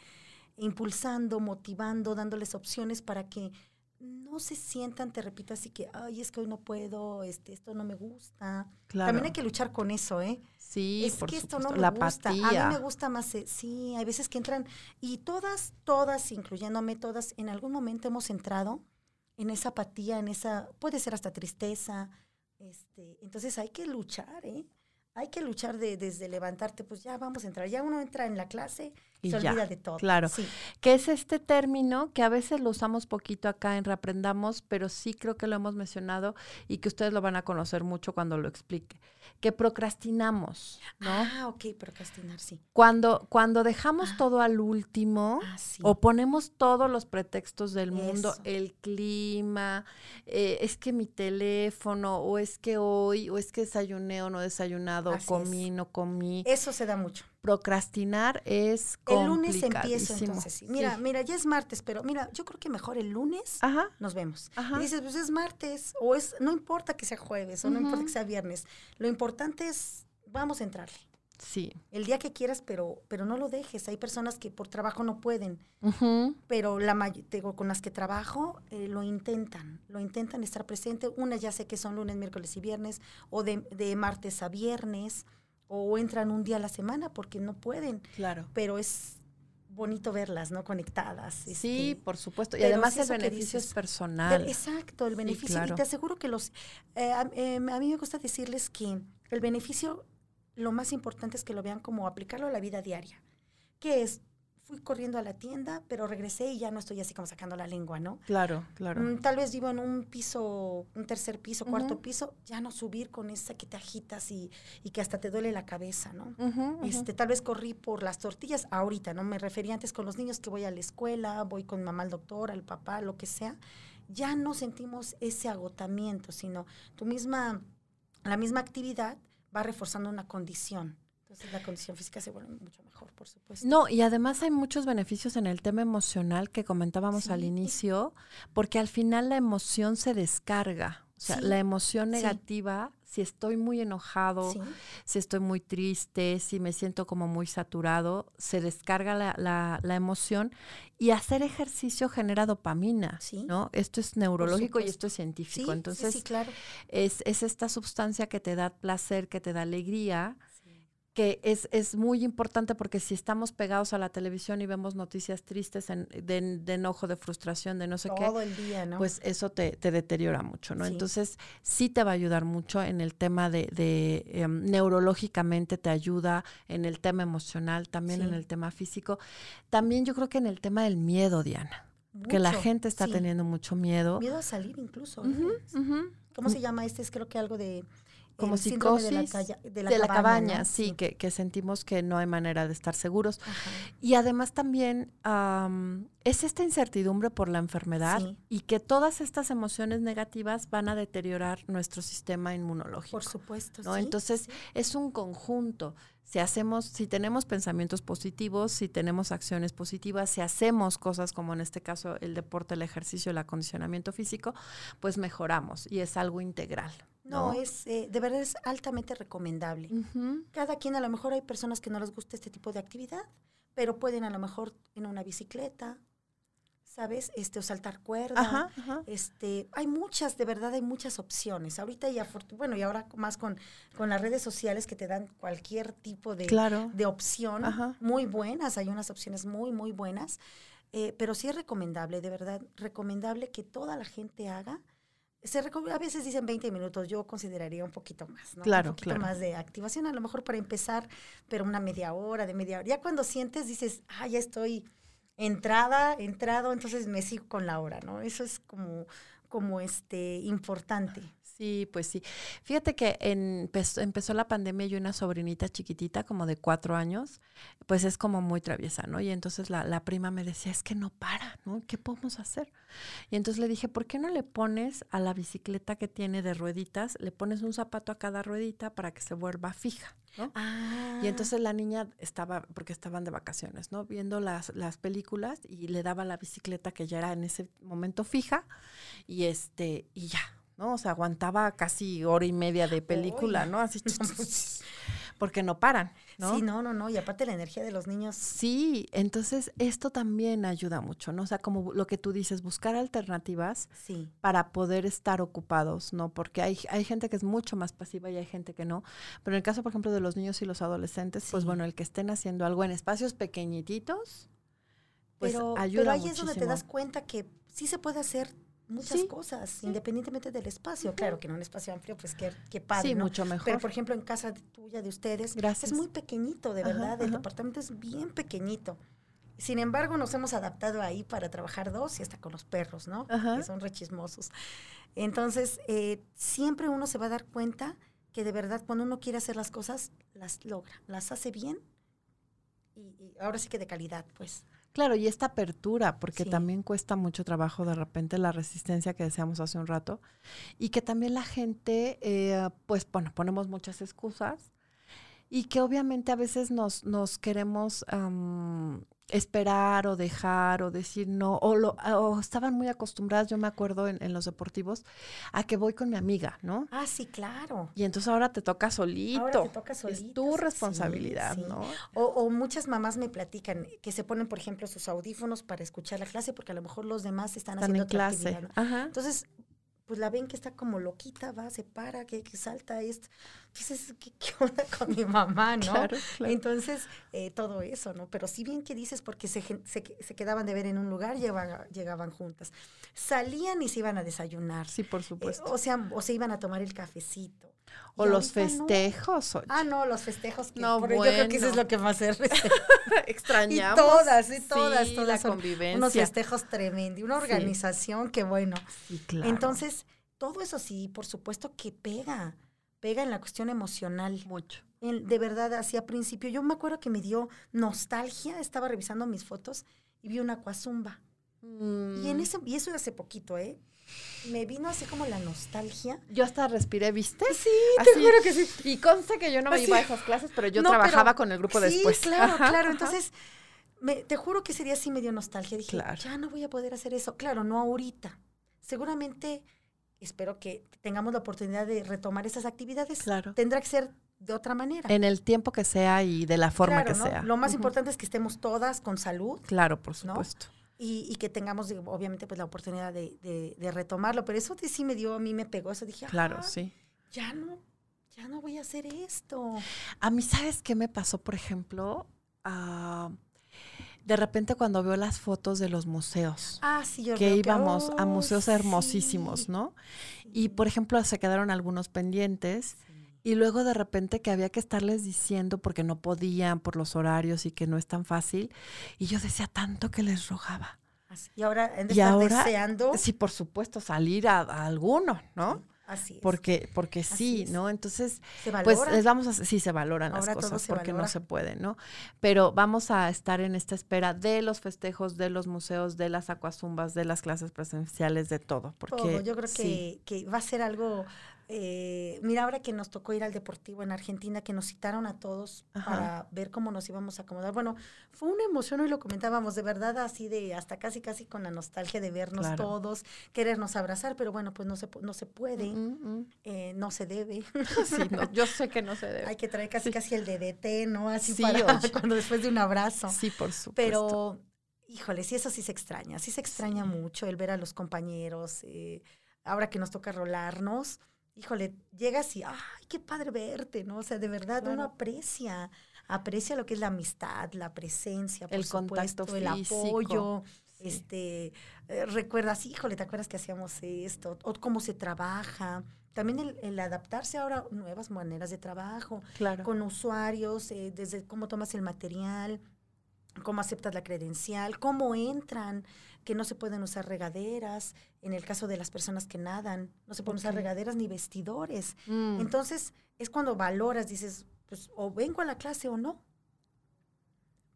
[0.57, 3.51] impulsando, motivando, dándoles opciones para que
[3.99, 7.75] no se sientan, te repito, así que, ay, es que hoy no puedo, este, esto
[7.75, 8.71] no me gusta.
[8.87, 9.09] Claro.
[9.09, 10.41] También hay que luchar con eso, ¿eh?
[10.69, 12.29] Sí, es que esto no me la gusta.
[12.29, 14.67] A mí me gusta más, eh, sí, hay veces que entran,
[15.01, 18.83] y todas, todas, incluyéndome todas, en algún momento hemos entrado
[19.39, 22.11] en esa apatía, en esa, puede ser hasta tristeza.
[22.59, 24.67] Este, entonces hay que luchar, ¿eh?
[25.15, 27.67] Hay que luchar de, desde levantarte, pues ya vamos a entrar.
[27.67, 29.97] Ya uno entra en la clase y se olvida de todo.
[29.97, 30.29] Claro.
[30.29, 30.47] Sí.
[30.81, 35.15] Que es este término que a veces lo usamos poquito acá en Reaprendamos, pero sí
[35.15, 36.35] creo que lo hemos mencionado
[36.69, 38.99] y que ustedes lo van a conocer mucho cuando lo explique
[39.41, 41.11] que procrastinamos, ¿no?
[41.11, 42.61] Ah, ok, procrastinar, sí.
[42.73, 44.15] Cuando, cuando dejamos ah.
[44.19, 49.85] todo al último ah, o ponemos todos los pretextos del mundo, el clima,
[50.27, 54.41] eh, es que mi teléfono, o es que hoy, o es que desayuné o no
[54.41, 56.43] desayunado, o comí, no comí.
[56.47, 60.63] Eso se da mucho procrastinar es El lunes empiezo entonces.
[60.69, 63.59] Mira, mira, ya es martes, pero mira, yo creo que mejor el lunes
[63.99, 64.51] nos vemos.
[64.77, 68.05] Y dices, pues es martes, o es, no importa que sea jueves, o no importa
[68.05, 68.67] que sea viernes.
[68.99, 70.99] Lo importante es, vamos a entrarle.
[71.39, 71.73] Sí.
[71.91, 73.89] El día que quieras, pero, pero no lo dejes.
[73.89, 75.59] Hay personas que por trabajo no pueden,
[76.49, 81.09] pero la tengo con las que trabajo eh, lo intentan, lo intentan estar presente.
[81.17, 85.25] Una ya sé que son lunes, miércoles y viernes, o de, de martes a viernes
[85.69, 88.01] o entran un día a la semana porque no pueden.
[88.17, 88.47] Claro.
[88.55, 89.19] Pero es
[89.69, 90.65] bonito verlas, ¿no?
[90.65, 91.35] Conectadas.
[91.35, 92.57] Sí, este, por supuesto.
[92.57, 94.47] Y además el beneficio es personal.
[94.49, 95.65] exacto, el beneficio.
[95.65, 96.53] Y te aseguro que los...
[96.97, 99.01] Eh, eh, a mí me gusta decirles que
[99.31, 100.05] el beneficio,
[100.57, 103.23] lo más importante es que lo vean como aplicarlo a la vida diaria.
[103.79, 104.21] ¿Qué es?
[104.69, 107.67] Fui corriendo a la tienda, pero regresé y ya no estoy así como sacando la
[107.67, 108.19] lengua, ¿no?
[108.27, 109.01] Claro, claro.
[109.01, 113.11] Mm, tal vez vivo en un piso, un tercer piso, cuarto piso, ya no subir
[113.11, 114.51] con esa que te agitas y,
[114.85, 116.35] y que hasta te duele la cabeza, ¿no?
[116.85, 119.25] este, tal vez corrí por las tortillas ahorita, ¿no?
[119.25, 122.11] Me refería antes con los niños que voy a la escuela, voy con mamá al
[122.11, 123.57] doctor, al papá, lo que sea.
[124.09, 127.63] Ya no sentimos ese agotamiento, sino tu misma,
[128.23, 129.17] la misma actividad
[129.55, 130.99] va reforzando una condición.
[131.29, 133.69] Entonces la condición física se vuelve mucho mejor, por supuesto.
[133.69, 138.15] No, y además hay muchos beneficios en el tema emocional que comentábamos al inicio,
[138.55, 141.05] porque al final la emoción se descarga.
[141.19, 144.55] O sea, la emoción negativa, si estoy muy enojado,
[145.05, 150.53] si estoy muy triste, si me siento como muy saturado, se descarga la, la, emoción
[150.97, 153.69] y hacer ejercicio genera dopamina, ¿no?
[153.73, 155.73] Esto es neurológico y esto es científico.
[155.73, 156.51] Entonces, claro.
[156.87, 160.39] es, es esta sustancia que te da placer, que te da alegría
[161.19, 165.43] que es, es, muy importante porque si estamos pegados a la televisión y vemos noticias
[165.43, 168.99] tristes de, enojo, de frustración, de no sé qué, Todo el día, ¿no?
[168.99, 170.87] pues eso te, deteriora mucho, ¿no?
[170.87, 175.91] Entonces sí te va a ayudar mucho en el tema de, de em, neurológicamente te
[175.91, 179.19] ayuda, en el tema emocional, también en el tema físico,
[179.71, 181.91] también yo creo que en el tema del miedo, Diana.
[182.29, 184.21] que la gente está teniendo mucho miedo.
[184.21, 185.25] Miedo a salir incluso.
[185.25, 186.13] ¿eh?
[186.37, 187.03] ¿Cómo se llama este?
[187.03, 187.85] Es creo que algo de
[188.39, 189.33] como psicosis
[189.65, 193.41] de la, cabaña, sí, Que, que, sentimos que no hay manera de estar seguros.
[194.01, 195.11] Y además también
[196.23, 201.65] es esta incertidumbre por la enfermedad y que todas estas emociones negativas van a deteriorar
[201.67, 203.11] nuestro sistema inmunológico.
[203.11, 203.83] Por supuesto.
[203.83, 203.97] ¿no?
[203.97, 205.97] Entonces es un conjunto.
[206.23, 211.61] Si hacemos, si tenemos pensamientos positivos, si tenemos acciones positivas, si hacemos cosas como en
[211.61, 214.55] este caso el deporte, el ejercicio, el acondicionamiento físico,
[215.01, 216.93] pues mejoramos y es algo integral.
[217.29, 219.89] No, es eh, de verdad es altamente recomendable.
[220.51, 223.23] Cada quien, a lo mejor hay personas que no les gusta este tipo de actividad,
[223.75, 225.99] pero pueden a lo mejor en una bicicleta,
[226.83, 227.31] ¿sabes?
[227.37, 228.71] Este, o saltar cuerda.
[229.07, 231.79] Este, hay muchas, de verdad hay muchas opciones.
[231.79, 233.57] Ahorita ya, bueno, y ahora más con,
[233.97, 236.47] con las redes sociales que te dan cualquier tipo de,
[236.95, 237.63] de opción,
[238.01, 240.41] muy buenas, hay unas opciones muy, muy buenas.
[240.93, 244.81] Eh, pero sí es recomendable, de verdad, recomendable que toda la gente haga.
[245.49, 248.63] Se a veces dicen 20 minutos, yo consideraría un poquito más, ¿no?
[248.63, 251.09] Claro, un poquito más de activación, a lo mejor para empezar,
[251.49, 252.87] pero una media hora, de media hora.
[252.87, 254.85] Ya cuando sientes, dices, ah, ya estoy
[255.37, 258.21] entrada, entrado, entonces me sigo con la hora, ¿no?
[258.21, 259.07] Eso es como,
[259.49, 261.23] como este, importante.
[261.59, 262.23] Sí, pues sí.
[262.63, 267.41] Fíjate que empezó, la pandemia y una sobrinita chiquitita, como de cuatro años,
[267.87, 269.21] pues es como muy traviesa, ¿no?
[269.21, 271.83] Y entonces la, la, prima me decía, es que no para, ¿no?
[271.89, 272.73] ¿Qué podemos hacer?
[273.31, 276.55] Y entonces le dije, ¿por qué no le pones a la bicicleta que tiene de
[276.55, 280.15] rueditas, le pones un zapato a cada ruedita para que se vuelva fija?
[280.37, 280.53] ¿no?
[280.55, 281.19] Ah.
[281.25, 284.05] Y entonces la niña estaba, porque estaban de vacaciones, ¿no?
[284.05, 288.23] Viendo las, las películas y le daba la bicicleta que ya era en ese momento
[288.23, 288.65] fija
[289.27, 290.95] y este, y ya, ¿no?
[290.95, 293.81] O sea, aguantaba casi hora y media de película, ¿no?
[293.81, 293.99] Así,
[294.37, 294.83] pues,
[295.37, 296.55] porque no paran, ¿no?
[296.55, 298.37] Sí, no, no, no, y aparte la energía de los niños.
[298.37, 301.43] Sí, entonces esto también ayuda mucho, ¿no?
[301.43, 304.29] O sea, como lo que tú dices, buscar alternativas sí.
[304.41, 306.29] para poder estar ocupados, ¿no?
[306.29, 309.03] Porque hay, hay gente que es mucho más pasiva y hay gente que no.
[309.43, 311.95] Pero en el caso, por ejemplo, de los niños y los adolescentes, pues bueno, el
[311.95, 314.49] que estén haciendo algo en espacios pequeñititos,
[315.39, 318.55] pues pero, ayuda Pero ahí es donde te das cuenta que sí se puede hacer
[318.89, 321.15] muchas cosas, independientemente del espacio.
[321.15, 323.11] Claro que en un espacio amplio, pues qué, qué padre.
[323.11, 323.65] Sí, mucho mejor.
[323.65, 327.21] Pero, por ejemplo, en casa tuya, de ustedes, es muy pequeñito, de verdad.
[327.23, 328.97] El departamento es bien pequeñito.
[329.59, 333.27] Sin embargo, nos hemos adaptado ahí para trabajar dos y hasta con los perros, ¿no?
[333.27, 334.51] Que son rechismosos.
[335.15, 337.97] Entonces, eh, siempre uno se va a dar cuenta
[338.33, 341.81] que de verdad cuando uno quiere hacer las cosas, las logra, las hace bien
[342.95, 344.65] y ahora sí que de calidad, pues.
[344.93, 349.61] Claro, y esta apertura, porque también cuesta mucho trabajo de repente la resistencia que decíamos
[349.61, 350.21] hace un rato,
[350.79, 354.73] y que también la gente, eh, pues bueno, ponemos muchas excusas
[355.51, 358.05] y que obviamente a veces nos, nos queremos
[359.29, 364.09] esperar o dejar o decir no, o, lo, o estaban muy acostumbradas, yo me acuerdo
[364.09, 365.05] en, los deportivos,
[365.53, 366.89] a que voy con mi amiga, ¿no?
[366.91, 367.91] Ah, sí, claro.
[367.95, 369.41] Y entonces ahora te toca solito.
[369.41, 370.27] Ahora te toca solito.
[370.27, 371.83] Es tu responsabilidad, ¿no?
[372.15, 376.21] O, o, muchas mamás me platican que se ponen, por ejemplo, sus audífonos para escuchar
[376.21, 378.59] la clase porque a lo mejor los demás están, haciendo en clase.
[378.75, 379.03] Ajá.
[379.05, 379.47] Entonces,
[380.09, 383.29] pues la ven que está como loquita, va, se para, que, que salta esto.
[383.67, 385.93] Entonces, ¿qué, ¿qué, onda con mi mamá, no?
[385.93, 386.53] Claro, claro.
[386.53, 388.27] Entonces, eh, todo eso, ¿no?
[388.27, 391.37] Pero sí bien que dices, porque se, se, se quedaban de ver en un lugar,
[391.37, 392.73] llegaban, llegaban juntas.
[393.13, 394.89] Salían y se iban a desayunar.
[394.89, 395.67] Sí, por supuesto.
[395.67, 397.71] Eh, o sea, o se iban a tomar el cafecito.
[398.17, 399.59] O los festejos.
[399.69, 400.73] Ah, no, los festejos.
[400.73, 401.25] Que, no, bueno.
[401.25, 402.21] Yo creo que eso es lo que más
[403.27, 403.99] extrañamos.
[403.99, 405.45] Y todas, sí, todas, sí, todas.
[405.45, 405.97] La convivencia.
[405.97, 408.33] Unos festejos tremendos, una organización sí.
[408.33, 408.77] que bueno.
[409.07, 409.49] Sí, claro.
[409.49, 410.05] Entonces,
[410.37, 412.57] todo eso sí, por supuesto que pega,
[412.99, 414.43] pega en la cuestión emocional.
[414.47, 414.83] Mucho.
[415.01, 419.27] En, de verdad, así a principio, yo me acuerdo que me dio nostalgia, estaba revisando
[419.27, 419.85] mis fotos
[420.23, 421.21] y vi una cuazumba.
[421.63, 422.25] Mm.
[422.25, 423.79] Y, en ese, y eso hace poquito, ¿eh?
[424.51, 426.19] Me vino así como la nostalgia.
[426.31, 427.45] Yo hasta respiré, ¿viste?
[427.53, 427.69] Sí,
[427.99, 428.11] así.
[428.15, 428.69] te juro que sí.
[428.85, 431.37] Y conste que yo no me iba a esas clases, pero yo no, trabajaba pero,
[431.37, 432.19] con el grupo sí, después.
[432.21, 432.91] claro, ajá, claro.
[432.91, 433.33] Entonces,
[434.01, 435.77] me, te juro que ese día sí me dio nostalgia.
[435.77, 436.17] Dije, claro.
[436.23, 437.37] ya no voy a poder hacer eso.
[437.37, 438.39] Claro, no ahorita.
[438.81, 439.63] Seguramente
[440.21, 443.23] espero que tengamos la oportunidad de retomar esas actividades.
[443.23, 443.55] Claro.
[443.55, 445.13] Tendrá que ser de otra manera.
[445.13, 447.27] En el tiempo que sea y de la forma claro, que ¿no?
[447.27, 447.43] sea.
[447.43, 447.77] Lo más uh -huh.
[447.77, 449.61] importante es que estemos todas con salud.
[449.67, 450.67] Claro, por supuesto.
[450.67, 450.78] ¿no?
[451.01, 454.45] Y, y, que tengamos, obviamente, pues la oportunidad de, de, de, retomarlo.
[454.45, 456.05] Pero eso sí me dio, a mí me pegó eso.
[456.05, 456.93] Dije, claro, ah, sí.
[457.31, 457.79] Ya no,
[458.37, 459.75] ya no voy a hacer esto.
[460.19, 462.27] A mí, ¿sabes qué me pasó, por ejemplo?
[462.67, 463.31] Uh,
[464.29, 468.15] de repente cuando veo las fotos de los museos, ah, sí, yo que íbamos que,
[468.15, 468.73] oh, a museos sí.
[468.73, 469.95] hermosísimos, ¿no?
[470.53, 472.99] Y por ejemplo se quedaron algunos pendientes
[473.49, 477.65] y luego de repente que había que estarles diciendo porque no podían por los horarios
[477.65, 478.71] y que no es tan fácil
[479.17, 480.99] y yo decía tanto que les rogaba.
[481.31, 481.51] Así.
[481.57, 483.13] Y ahora en y ahora, deseando.
[483.17, 485.77] Sí, por supuesto, salir a, a alguno, ¿no?
[485.77, 485.83] Sí.
[486.09, 486.41] Así es.
[486.41, 487.65] Porque, porque sí.
[487.71, 487.89] ¿no?
[487.89, 491.23] Entonces, se pues les vamos a, sí se valoran Ahora las cosas porque valora.
[491.23, 491.97] no se puede, ¿no?
[492.41, 496.51] Pero vamos a estar en esta espera de los festejos, de los museos, de las
[496.51, 498.95] acuazumbas, de las clases presenciales, de todo.
[498.99, 499.41] Porque todo.
[499.41, 500.21] Yo creo sí.
[500.27, 501.25] que, que va a ser algo
[501.71, 505.39] eh, mira, ahora que nos tocó ir al Deportivo en Argentina, que nos citaron a
[505.39, 506.11] todos Ajá.
[506.11, 507.73] para ver cómo nos íbamos a acomodar.
[507.75, 507.95] Bueno,
[508.33, 511.71] fue una emoción, hoy lo comentábamos, de verdad, así de hasta casi, casi con la
[511.71, 512.85] nostalgia de vernos Claro.
[512.85, 515.93] todos, querernos abrazar, pero bueno, pues no se, no se puede,
[516.65, 517.63] eh, no se debe.
[518.07, 519.47] Sí, no, yo sé que no se debe.
[519.47, 520.13] Hay que traer casi, Sí.
[520.13, 521.29] casi el DDT, ¿no?
[521.29, 522.11] Así Sí, para oye.
[522.13, 523.29] cuando después de un abrazo.
[523.29, 523.93] Sí, por supuesto.
[523.95, 524.59] Pero
[525.07, 528.81] híjole, sí, eso sí se extraña, sí se extraña mucho el ver a los compañeros,
[528.85, 529.23] eh,
[529.65, 531.19] ahora que nos toca rolarnos,
[531.59, 532.75] híjole, llegas y, ay,
[533.09, 534.19] qué padre verte, ¿no?
[534.19, 535.91] O sea, de verdad uno aprecia,
[536.27, 540.63] aprecia lo que es la amistad, la presencia, por el contacto el apoyo.
[541.01, 541.73] Este,
[542.09, 544.59] eh, recuerdas, híjole, ¿te acuerdas que hacíamos esto?
[544.65, 546.03] O cómo se trabaja.
[546.33, 549.85] También el, adaptarse ahora a nuevas maneras de trabajo, claro.
[549.85, 552.81] con usuarios, eh, desde cómo tomas el material,
[553.63, 556.05] cómo aceptas la credencial, cómo entran,
[556.49, 560.33] que no se pueden usar regaderas, en el caso de las personas que nadan, no
[560.33, 562.17] se pueden usar regaderas ni vestidores.
[562.27, 562.59] Mm.
[562.59, 566.41] Entonces, es cuando valoras, dices, pues o vengo a la clase o no.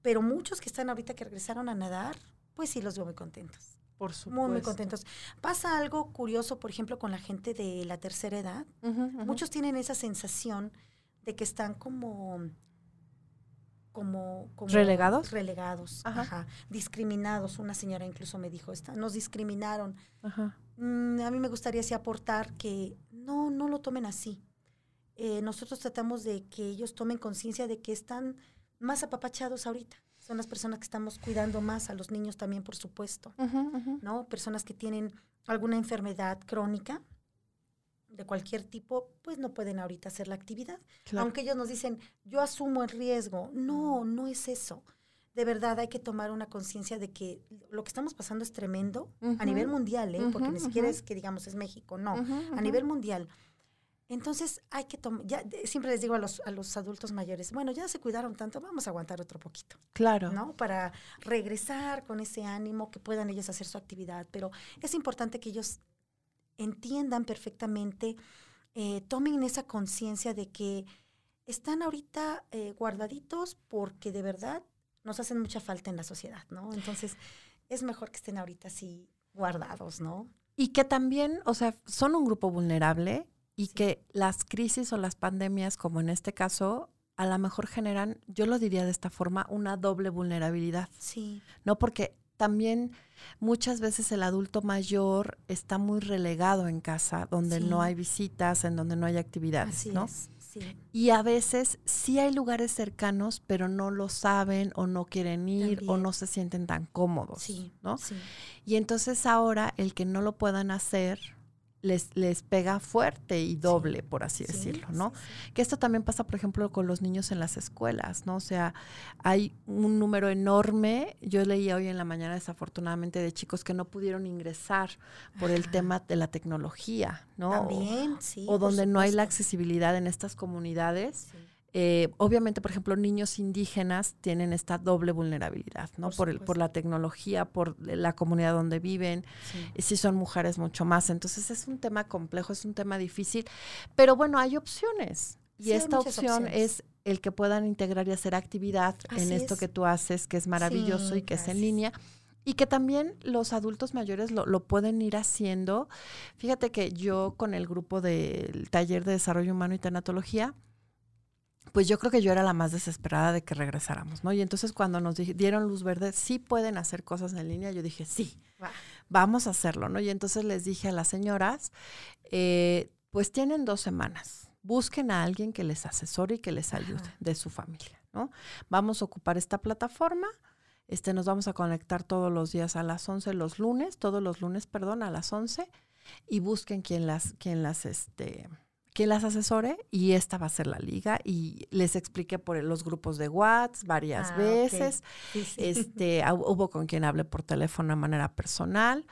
[0.03, 2.15] Pero muchos que están ahorita que regresaron a nadar,
[2.53, 3.79] pues sí los veo muy contentos.
[3.97, 4.43] Por supuesto.
[4.43, 5.07] Muy, muy contentos.
[5.41, 8.67] Pasa algo curioso, por ejemplo, con la gente de la tercera edad.
[8.83, 10.73] Muchos tienen esa sensación
[11.23, 12.51] de que están como
[13.93, 16.47] como, relegados relegados ajá.
[16.71, 19.97] discriminados una señora incluso me dijo esta nos discriminaron
[20.77, 24.43] mm, a mí me gustaría así aportar que no no lo tomen así.
[25.15, 28.37] Eh, nosotros tratamos de que ellos tomen conciencia de que están
[28.79, 29.97] más apapachados ahorita.
[30.19, 33.35] Son las personas que estamos cuidando más a los niños también por supuesto
[34.03, 35.13] no personas que tienen
[35.47, 37.03] alguna enfermedad crónica
[38.13, 40.79] de cualquier tipo, pues no pueden ahorita hacer la actividad.
[41.17, 43.51] Aunque ellos nos dicen, yo asumo el riesgo.
[43.53, 44.85] No, no es eso.
[45.35, 49.11] De verdad hay que tomar una conciencia de que lo que estamos pasando es tremendo
[49.39, 50.21] a nivel mundial, ¿eh?
[50.31, 53.29] porque ni siquiera es que digamos es México, no, a nivel mundial.
[54.11, 57.73] Entonces hay que tomar, ya siempre les digo a los, a los adultos mayores, bueno,
[57.73, 59.79] ya se cuidaron tanto, vamos a aguantar otro poquito.
[59.95, 60.31] Claro.
[60.31, 60.55] ¿No?
[60.55, 64.27] Para regresar con ese ánimo, que puedan ellos hacer su actividad.
[64.31, 64.51] Pero
[64.83, 65.81] es importante que ellos
[66.59, 68.17] entiendan perfectamente,
[68.75, 70.85] eh, tomen esa conciencia de que
[71.47, 74.63] están ahorita eh, guardaditos porque de verdad
[75.05, 76.73] nos hacen mucha falta en la sociedad, ¿no?
[76.73, 77.17] Entonces,
[77.69, 80.29] es mejor que estén ahorita así guardados, ¿no?
[80.57, 83.27] Y que también, o sea, son un grupo vulnerable
[83.57, 88.21] y que las crisis o las pandemias, como en este caso, a lo mejor generan,
[88.27, 90.89] yo lo diría de esta forma, una doble vulnerabilidad.
[90.99, 91.43] Sí.
[91.65, 92.91] No porque también
[93.39, 98.75] muchas veces el adulto mayor está muy relegado en casa, donde no hay visitas, en
[98.75, 100.09] donde no hay actividades, ¿no?
[100.93, 105.85] Y a veces sí hay lugares cercanos, pero no lo saben o no quieren ir
[105.87, 107.49] o no se sienten tan cómodos,
[107.85, 107.97] ¿no?
[108.67, 111.21] Y entonces ahora el que no lo puedan hacer
[111.83, 115.13] les, les pega fuerte y doble, por así decirlo, ¿no?
[115.53, 118.37] Que esto también pasa, por ejemplo, con los niños en las escuelas, ¿no?
[118.37, 118.73] O sea,
[119.23, 123.85] hay un número enorme, yo leía hoy en la mañana desafortunadamente de chicos que no
[123.85, 124.91] pudieron ingresar
[125.41, 127.51] por el tema de la tecnología, ¿no?
[127.51, 128.47] También, sí.
[128.49, 131.29] O donde no hay la accesibilidad en estas comunidades.
[131.75, 136.11] Eh, obviamente, por ejemplo, niños indígenas tienen esta doble vulnerabilidad, ¿no?
[136.11, 139.25] Por, el, por la tecnología, por la comunidad donde viven,
[139.79, 141.09] si son mujeres mucho más.
[141.09, 143.47] Entonces es un tema complejo, es un tema difícil,
[143.97, 145.39] pero bueno, hay opciones.
[145.59, 149.87] Y esta opción es el que puedan integrar y hacer actividad en esto que tú
[149.87, 151.93] haces, que es maravilloso y que es en línea.
[152.45, 155.89] Y que también los adultos mayores lo, lo, pueden ir haciendo.
[156.37, 160.53] Fíjate que yo con el grupo del taller de desarrollo humano y tanatología,
[161.71, 164.33] pues yo creo que yo era la más desesperada de que regresáramos, ¿no?
[164.33, 168.05] Y entonces cuando nos dieron luz verde, sí pueden hacer cosas en línea, yo dije,
[168.05, 168.37] sí,
[169.09, 170.01] vamos a hacerlo, ¿no?
[170.01, 171.73] Y entonces les dije a las señoras,
[172.31, 177.03] eh, pues tienen dos semanas, busquen a alguien que les asesore y que les ayude
[177.21, 178.31] de su familia, ¿no?
[178.69, 180.27] Vamos a ocupar esta plataforma,
[180.89, 184.41] este, nos vamos a conectar todos los días a las 11 los lunes, todos los
[184.41, 185.71] lunes, perdón, a las 11,
[186.29, 188.49] y busquen quien las, quien las, este,
[188.95, 192.85] que las asesore y esta va a ser la liga y les expliqué por los
[192.85, 195.03] grupos de WhatsApp varias ah, veces.
[195.57, 199.07] Este, hubo con quien hablé por teléfono de manera personal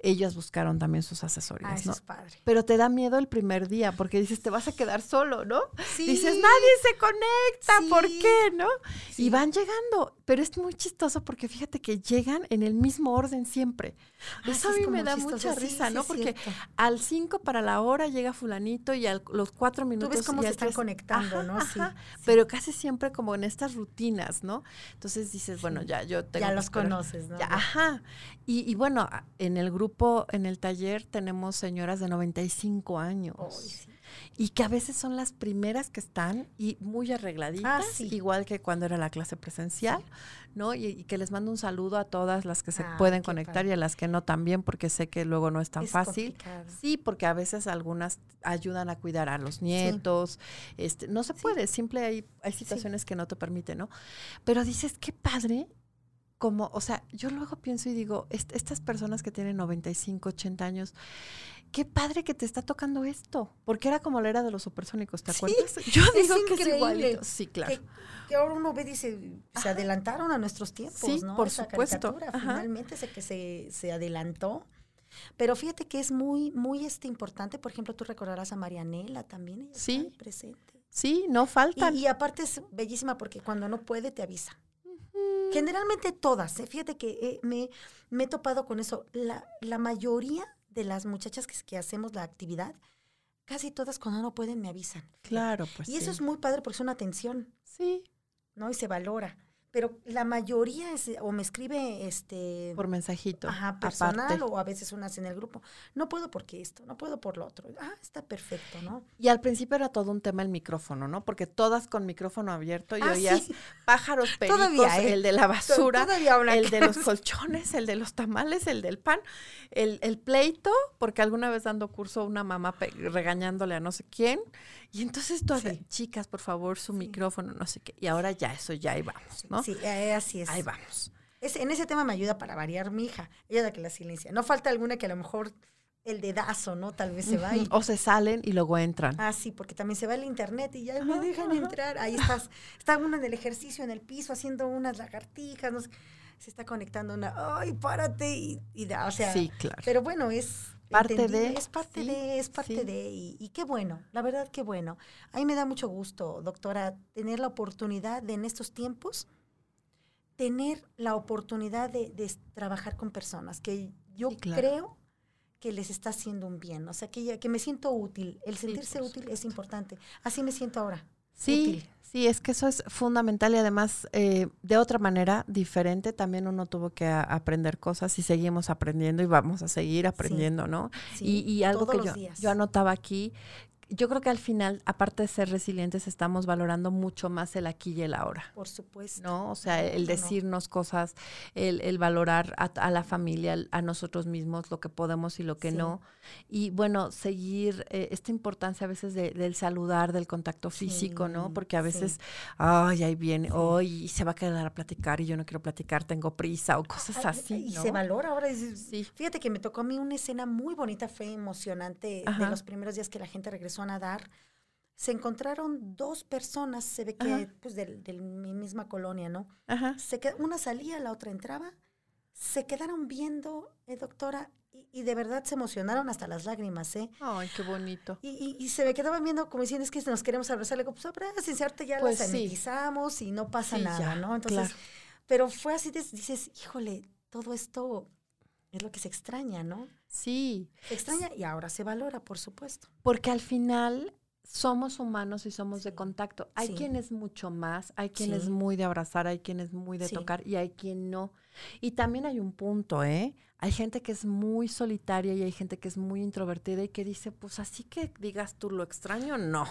[0.00, 1.92] ellas buscaron también sus asesorías, ah, ¿no?
[1.92, 2.38] Es padre.
[2.44, 5.62] Pero te da miedo el primer día porque dices, te vas a quedar solo, ¿no?
[5.96, 8.68] Dices, nadie se conecta, ¿por qué, no?
[9.16, 13.46] Y van llegando, pero es muy chistoso porque fíjate que llegan en el mismo orden
[13.46, 13.96] siempre.
[14.44, 16.04] Ah, Eso a mí me da mucha risa, ¿no?
[16.04, 16.36] porque
[16.76, 20.10] al 5 para la hora llega fulanito y a los cuatro minutos...
[20.10, 21.56] Tú ves cómo se están conectando, ¿no?
[21.56, 24.62] Ajá, Pero casi siempre como en estas rutinas, ¿no?
[24.94, 26.46] Entonces dices, bueno, ya yo tengo...
[26.46, 27.38] Ya los conoces, ¿no?
[27.40, 28.02] ajá.
[28.46, 29.08] Y, y bueno,
[29.38, 33.88] en el grupo, en el taller, tenemos señoras de 95 años.
[34.36, 38.60] Y que a veces son las primeras que están y muy arregladitas, ah, igual que
[38.60, 40.02] cuando era la clase presencial,
[40.54, 40.74] ¿no?
[40.74, 43.72] Y, que les mando un saludo a todas las que se ah, pueden conectar y
[43.72, 46.36] a las que no también, porque sé que luego no es tan fácil.
[46.80, 50.38] Sí, porque a veces algunas ayudan a cuidar a los nietos.
[50.76, 53.90] Este, no se puede, siempre hay, hay situaciones que no te permiten, ¿no?
[54.44, 55.66] Pero dices, qué padre
[56.46, 60.94] como, o sea, yo luego pienso y digo, estas personas que tienen 95, 80 años,
[61.72, 65.24] qué padre que te está tocando esto, porque era como la era de los supersónicos,
[65.24, 65.74] ¿te acuerdas?
[65.92, 67.24] yo digo que es igualito.
[67.24, 67.80] Sí, claro.
[68.28, 69.18] Que, ahora uno ve, dice,
[69.60, 71.34] se adelantaron a nuestros tiempos, sí, ¿no?
[71.34, 72.16] por supuesto.
[72.32, 74.64] finalmente sé que se, se adelantó.
[75.36, 79.62] Pero fíjate que es muy, muy este, importante, por ejemplo, tú recordarás a Marianela también,
[79.62, 80.12] ella sí.
[80.16, 80.80] presente.
[80.90, 81.90] Sí, no falta.
[81.90, 84.56] Y, aparte es bellísima porque cuando no puede te avisa.
[85.52, 86.66] Generalmente todas, ¿eh?
[86.66, 87.70] fíjate que eh, me,
[88.10, 89.06] me, he topado con eso.
[89.12, 92.74] La, la mayoría de las muchachas que, que, hacemos la actividad,
[93.44, 95.08] casi todas cuando no pueden me avisan.
[95.22, 95.88] Claro, pues.
[95.88, 97.52] Y eso es muy padre porque es una atención.
[97.64, 98.04] Sí.
[98.54, 98.70] ¿No?
[98.70, 99.36] Y se valora
[99.70, 104.92] pero la mayoría es, o me escribe este por mensajito ajá, personal o a veces
[104.92, 105.62] unas en el grupo
[105.94, 109.40] no puedo porque esto no puedo por lo otro ah está perfecto no y al
[109.40, 113.12] principio era todo un tema el micrófono no porque todas con micrófono abierto y ah,
[113.12, 113.48] oías
[113.84, 115.12] pájaros pericos ¿eh?
[115.12, 116.06] el de la basura
[116.54, 119.20] el de los colchones el de los tamales el del pan
[119.70, 124.40] el, el pleito porque alguna vez dando curso una mamá regañándole a no sé quién
[124.92, 125.54] y entonces tú
[125.88, 127.94] chicas, por favor, su micrófono, no sé qué.
[128.00, 129.55] Y ahora ya, eso ya ahí vamos, ¿no?
[129.62, 130.48] Sí, eh, así es.
[130.48, 131.12] Ahí vamos.
[131.40, 133.30] en ese tema me ayuda para variar mi hija.
[133.48, 134.32] Ella es la que la silencia.
[134.32, 135.52] No falta alguna que a lo mejor
[136.04, 136.92] el dedazo, ¿no?
[136.92, 137.52] Tal vez se va.
[137.70, 139.16] o se salen y luego entran.
[139.18, 141.98] Ah, sí, porque también se va el internet y ya me dejan entrar.
[141.98, 142.48] Ahí estás,
[142.78, 145.90] está una en el ejercicio en el piso haciendo unas lagartijas, no sé.
[146.38, 149.32] Se está conectando una, ay, párate y, y da, o sea.
[149.32, 149.82] Sí, claro.
[149.84, 151.54] Pero bueno, es parte de.
[151.54, 154.98] Es parte de, es parte de, y, qué bueno, la verdad qué bueno.
[155.32, 159.28] A mí me da mucho gusto, doctora, tener la oportunidad de en estos tiempos,
[160.36, 164.96] tener la oportunidad de, trabajar con personas que yo creo
[165.60, 168.38] que les está haciendo un bien, o sea, que, que me siento útil.
[168.44, 169.98] El sentirse útil es importante.
[170.22, 171.04] Así me siento ahora.
[171.32, 176.46] Sí, sí, es que eso es fundamental y además eh, de otra manera diferente también
[176.46, 180.90] uno tuvo que aprender cosas y seguimos aprendiendo y vamos a seguir aprendiendo, ¿no?
[181.20, 183.34] y, y, algo que yo, yo anotaba aquí
[183.88, 187.92] yo creo que al final, aparte de ser resilientes, estamos valorando mucho más el aquí
[187.92, 188.50] y el ahora.
[188.54, 189.22] Por supuesto.
[189.22, 189.50] ¿No?
[189.50, 191.14] O sea, el decirnos cosas,
[191.54, 196.00] el, valorar a, la familia, a nosotros mismos, lo que podemos y lo que no.
[196.48, 201.52] Y bueno, seguir eh, esta importancia a veces del saludar, del contacto físico, ¿no?
[201.52, 202.18] Porque a veces,
[202.58, 206.02] ay, ahí viene, hoy se va a quedar a platicar y yo no quiero platicar,
[206.02, 207.66] tengo prisa o cosas así.
[207.66, 208.48] Y se valora ahora.
[208.52, 209.06] sí.
[209.14, 212.96] Fíjate que me tocó a mí una escena muy bonita, fue emocionante de los primeros
[212.96, 214.30] días que la gente regresó a nadar,
[214.94, 219.46] se encontraron dos personas, se ve que, pues, de, mi misma colonia, ¿no?
[219.98, 221.72] Se una salía, la otra entraba,
[222.32, 224.50] se quedaron viendo, eh, doctora,
[224.92, 227.10] y, de verdad se emocionaron hasta las lágrimas, ¿eh?
[227.20, 228.18] Ay, qué bonito.
[228.22, 230.76] Y, y, se me quedaban viendo como diciendo, es que nos queremos abrazar.
[230.76, 234.34] Le digo, pues, abrácense, ya pues las y no pasa nada, ¿no?
[234.34, 234.74] Entonces,
[235.26, 238.08] pero fue así, dices, híjole, todo esto
[238.76, 239.88] es lo que se extraña, ¿no?
[240.06, 240.70] Sí.
[240.88, 242.88] Se extraña y ahora se valora, por supuesto.
[243.02, 246.50] Porque al final somos humanos y somos de contacto.
[246.54, 250.46] Hay quienes mucho más, hay quienes es muy de abrazar, hay quienes muy de tocar
[250.46, 251.32] y hay quien no.
[251.80, 253.34] Y también hay un punto, ¿eh?
[253.58, 257.04] Hay gente que es muy solitaria y hay gente que es muy introvertida y que
[257.04, 259.66] dice, pues así que digas tú lo extraño, no.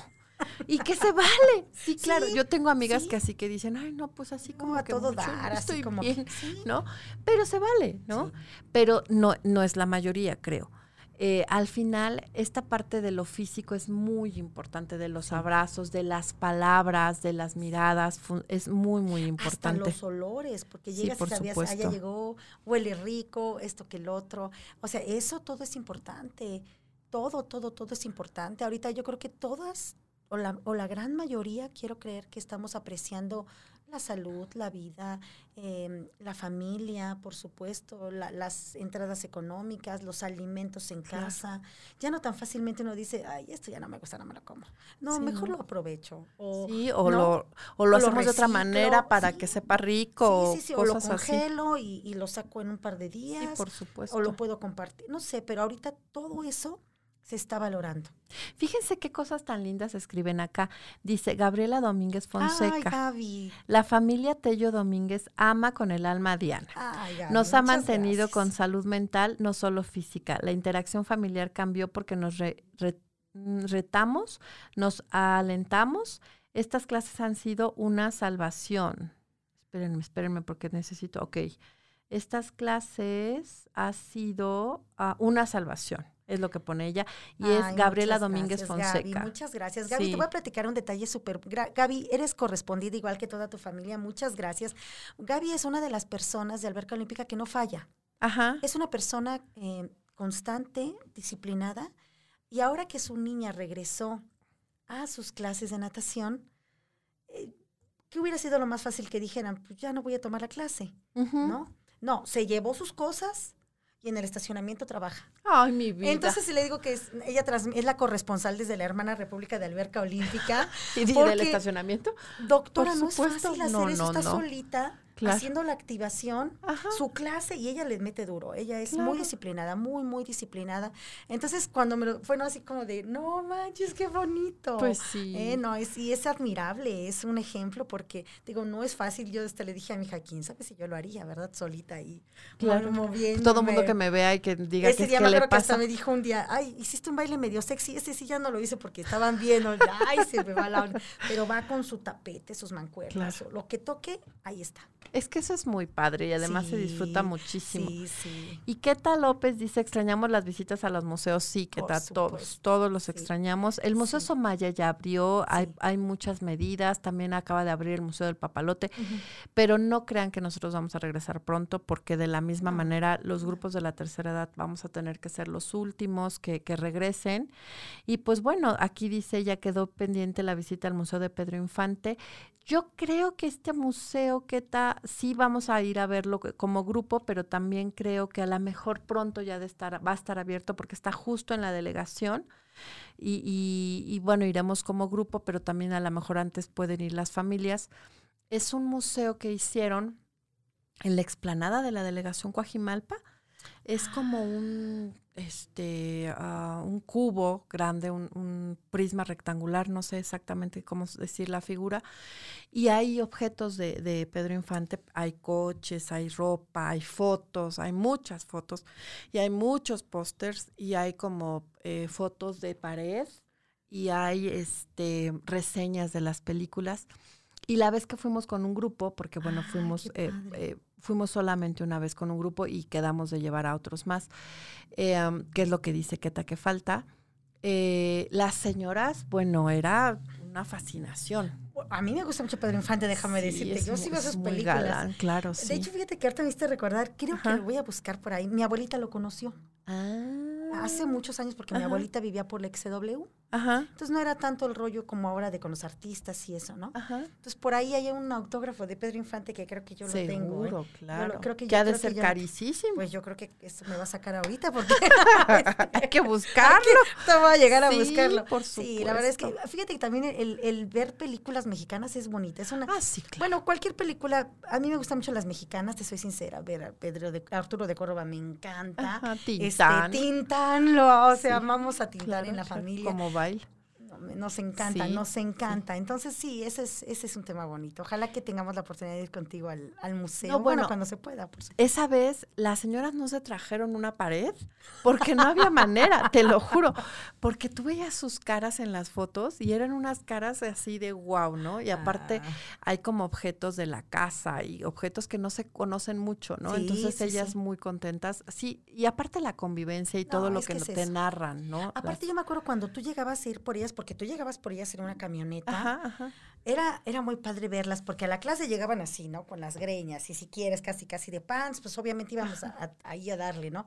[0.67, 1.67] Y que se vale.
[1.73, 2.27] Sí, claro.
[2.33, 5.53] Yo tengo amigas que así que dicen, ay, no, pues así como a todo dar,
[5.53, 6.25] estoy así como bien,
[6.65, 6.85] ¿no?
[7.23, 8.31] Pero se vale, ¿no?
[8.71, 10.71] Pero no, no es la mayoría, creo.
[11.17, 16.03] Eh, al final, esta parte de lo físico es muy importante, de los abrazos, de
[16.03, 18.19] las palabras, de las miradas,
[18.49, 19.89] es muy, muy importante.
[19.89, 24.09] Hasta los olores, porque llegas y sabías, ah, ya llegó, huele rico, esto que el
[24.09, 24.51] otro.
[24.81, 26.63] O sea, eso todo es importante.
[27.09, 28.65] Todo, todo, todo es importante.
[28.65, 29.95] Ahorita yo creo que todas,
[30.29, 33.45] o la, o la gran mayoría, quiero creer que estamos apreciando
[33.91, 35.19] la salud, la vida,
[35.55, 41.61] em, la familia, por supuesto, las entradas económicas, los alimentos en casa.
[41.99, 44.43] Ya no tan fácilmente uno dice, ay, esto ya no me gusta, no me lo
[44.43, 44.65] como.
[44.99, 46.25] No, mejor lo aprovecho.
[46.37, 47.47] O, sí, o lo,
[47.77, 50.53] o lo hacemos de otra manera para que sepa rico.
[50.55, 53.43] Sí, sí, sí, o lo congelo y, y, lo saco en un par de días.
[53.43, 54.17] Sí, por supuesto.
[54.17, 55.05] O lo puedo compartir.
[55.09, 56.81] No sé, pero ahorita todo eso
[57.25, 58.11] se está valorando.
[58.55, 60.69] Fíjense qué cosas tan lindas escriben acá.
[61.01, 62.75] Dice Gabriela Domínguez Fonseca.
[62.75, 63.53] Ay, Gaby.
[63.65, 66.67] La familia Tello Domínguez ama con el alma a Diana.
[67.31, 70.37] nos ha mantenido con salud mental, no solo física.
[70.43, 74.39] La interacción familiar cambió porque nos mm, retamos,
[74.75, 76.21] nos alentamos.
[76.53, 79.13] Estas clases han sido una salvación.
[79.63, 81.23] Espérenme, espérenme porque necesito.
[81.23, 81.37] Ok.
[82.11, 87.05] Estas clases han sido ah, una salvación es lo que pone ella,
[87.37, 89.21] y es Gabriela Domínguez Fonseca.
[89.21, 89.87] muchas gracias.
[89.87, 91.39] Gaby, te voy a platicar un detalle súper.
[91.75, 94.75] Gaby, eres correspondida igual que toda tu familia, muchas gracias.
[95.17, 97.87] Gaby es una de las personas de Alberca Olímpica que no falla.
[98.19, 98.57] Ajá.
[98.61, 101.91] Es una persona eh, constante, disciplinada,
[102.49, 104.23] y ahora que su niña regresó
[104.87, 106.49] a sus clases de natación,
[107.27, 107.53] eh,
[108.09, 109.61] ¿qué hubiera sido lo más fácil que dijeran?
[109.63, 111.73] Pues ya no voy a tomar la clase, ¿no?
[112.01, 113.54] No, se llevó sus cosas,
[114.05, 115.25] y en el estacionamiento trabaja.
[115.43, 116.11] Ay, mi vida.
[116.11, 117.43] Entonces le digo que es, ella
[117.73, 120.69] es la corresponsal desde la hermana República de Alberca Olímpica.
[120.95, 122.15] ¿Y del estacionamiento?
[122.47, 126.57] Doctora, no es fácil hacer eso, está solita haciendo la activación,
[126.97, 128.53] su clase, y ella le mete duro.
[128.53, 130.91] Ella es muy disciplinada, muy, muy disciplinada.
[131.29, 134.77] Entonces, cuando me lo, fue así como de, no manches, qué bonito.
[134.77, 135.33] Pues sí.
[135.37, 139.31] Eh, no, es, y es admirable, es un ejemplo, porque, digo, no es fácil.
[139.31, 141.51] Yo hasta le dije a mi hija, quién sabe si yo lo haría, ¿verdad?
[141.53, 142.21] Solita ahí,
[142.57, 142.91] claro.
[142.91, 143.43] moviendo.
[143.43, 145.77] Todo mundo que me vea y que diga Ese que, día me acuerdo que hasta
[145.77, 147.95] me dijo un día, ay, hiciste un baile medio sexy.
[147.95, 149.75] Ese sí ya no lo hice porque estaban viendo,
[150.07, 150.91] ay, se me va la
[151.27, 154.81] Pero va con su tapete, sus mancuernas, lo que toque, ahí está.
[155.15, 157.87] Es que eso es muy padre y además se disfruta muchísimo.
[157.89, 158.59] Sí, sí.
[158.65, 161.45] Y Keta López dice, extrañamos las visitas a los museos.
[161.45, 163.79] Sí, Keta, todos, todos los extrañamos.
[163.81, 168.27] El Museo Somaya ya abrió, hay, hay, muchas medidas, también acaba de abrir el Museo
[168.27, 168.91] del Papalote,
[169.53, 173.45] pero no crean que nosotros vamos a regresar pronto porque de la misma manera los
[173.45, 177.49] grupos de la tercera edad vamos a tener que ser los últimos que, que regresen.
[178.05, 182.17] Y pues bueno, aquí dice, ya quedó pendiente la visita al Museo de Pedro Infante.
[182.65, 187.45] Yo creo que este museo, Keta, sí vamos a ir a verlo como grupo, pero
[187.45, 190.95] también creo que a lo mejor pronto ya de estar, va a estar abierto porque
[190.95, 192.47] está justo en la delegación.
[193.17, 197.31] Y, y, bueno, iremos como grupo, pero también a lo mejor antes pueden ir las
[197.31, 197.89] familias.
[198.49, 200.19] Es un museo que hicieron
[201.03, 203.17] en la explanada de la delegación Coajimalpa.
[203.83, 211.05] Es como un este, uh, un cubo grande, un, prisma rectangular, no sé exactamente cómo
[211.05, 212.01] decir la figura,
[212.71, 218.45] y hay objetos de, de, Pedro Infante, hay coches, hay ropa, hay fotos, hay muchas
[218.45, 218.85] fotos,
[219.33, 223.27] y hay muchos pósters, y hay como eh, fotos de pared,
[223.89, 227.07] y hay este, reseñas de las películas.
[227.67, 230.11] Y la vez que fuimos con un grupo, porque bueno, fuimos
[231.05, 234.29] fuimos solamente una vez con un grupo y quedamos de llevar a otros más.
[234.97, 235.17] Eh,
[235.53, 237.05] ¿Qué es lo que dice Keta que falta?
[237.61, 241.51] Eh, las señoras, bueno, era una fascinación.
[241.89, 243.83] A mí me gusta mucho Pedro Infante, déjame decirte.
[243.83, 245.15] Yo sigo esas películas.
[245.17, 245.69] claro, sí.
[245.69, 248.33] De hecho, fíjate que ahorita me hiciste recordar, creo que lo voy a buscar por
[248.33, 248.47] ahí.
[248.47, 249.53] Mi abuelita lo conoció.
[249.87, 250.81] Ah.
[250.81, 253.23] Hace muchos años, porque mi abuelita vivía por la XW.
[253.51, 253.79] Ajá.
[253.79, 256.91] Entonces no era tanto el rollo como ahora de con los artistas y eso, ¿no?
[256.93, 257.19] Ajá.
[257.19, 260.63] Entonces por ahí hay un autógrafo de Pedro Infante que creo que yo lo tengo.
[260.63, 260.97] Seguro, ¿eh?
[260.99, 261.39] claro.
[261.41, 262.95] creo que, ha de ser carísimo.
[262.95, 264.93] Pues yo creo que esto me va a sacar ahorita porque
[265.93, 266.99] hay que buscarlo.
[267.25, 268.45] te voy a llegar a buscarlo.
[268.45, 268.81] Por supuesto.
[268.81, 272.61] Sí, la verdad es que fíjate que también el, el, ver películas mexicanas es bonita.
[272.61, 273.39] Es una, ah, sí, claro.
[273.39, 276.61] Bueno, cualquier película, a mí me gustan mucho las mexicanas, te soy sincera.
[276.61, 279.15] Ver a Pedro de, Arturo de Córdoba me encanta.
[279.15, 280.11] Ajá, Tintán.
[280.11, 283.05] Este, Tintán, lo, o sea, amamos a Tintán en la familia.
[283.05, 283.59] Como baile
[284.35, 285.97] nos encanta, nos encanta.
[285.97, 288.01] Entonces sí, ese es, ese es un tema bonito.
[288.01, 291.47] Ojalá que tengamos la oportunidad de ir contigo al, museo, bueno, cuando se pueda.
[291.47, 294.53] Por esa vez las señoras no se trajeron una pared
[295.03, 296.93] porque no había manera, te lo juro,
[297.39, 301.57] porque tú veías sus caras en las fotos y eran unas caras así de wow,
[301.57, 301.81] ¿no?
[301.81, 302.53] Y aparte ah.
[302.81, 306.75] hay como objetos de la casa y objetos que no se conocen mucho, ¿no?
[306.75, 308.43] Entonces ellas muy contentas.
[308.47, 311.91] Sí, y aparte la convivencia y todo lo que, te narran, ¿no?
[311.95, 314.73] Aparte yo me acuerdo cuando tú llegabas a ir por ellas, porque tú llegabas por
[314.73, 316.33] ellas en una camioneta,
[316.65, 319.45] Era, era muy padre verlas, porque a la clase llegaban así, ¿no?
[319.45, 322.63] Con las greñas, y si quieres, casi, casi de pants, pues obviamente íbamos
[323.03, 323.85] ahí a, darle, ¿no?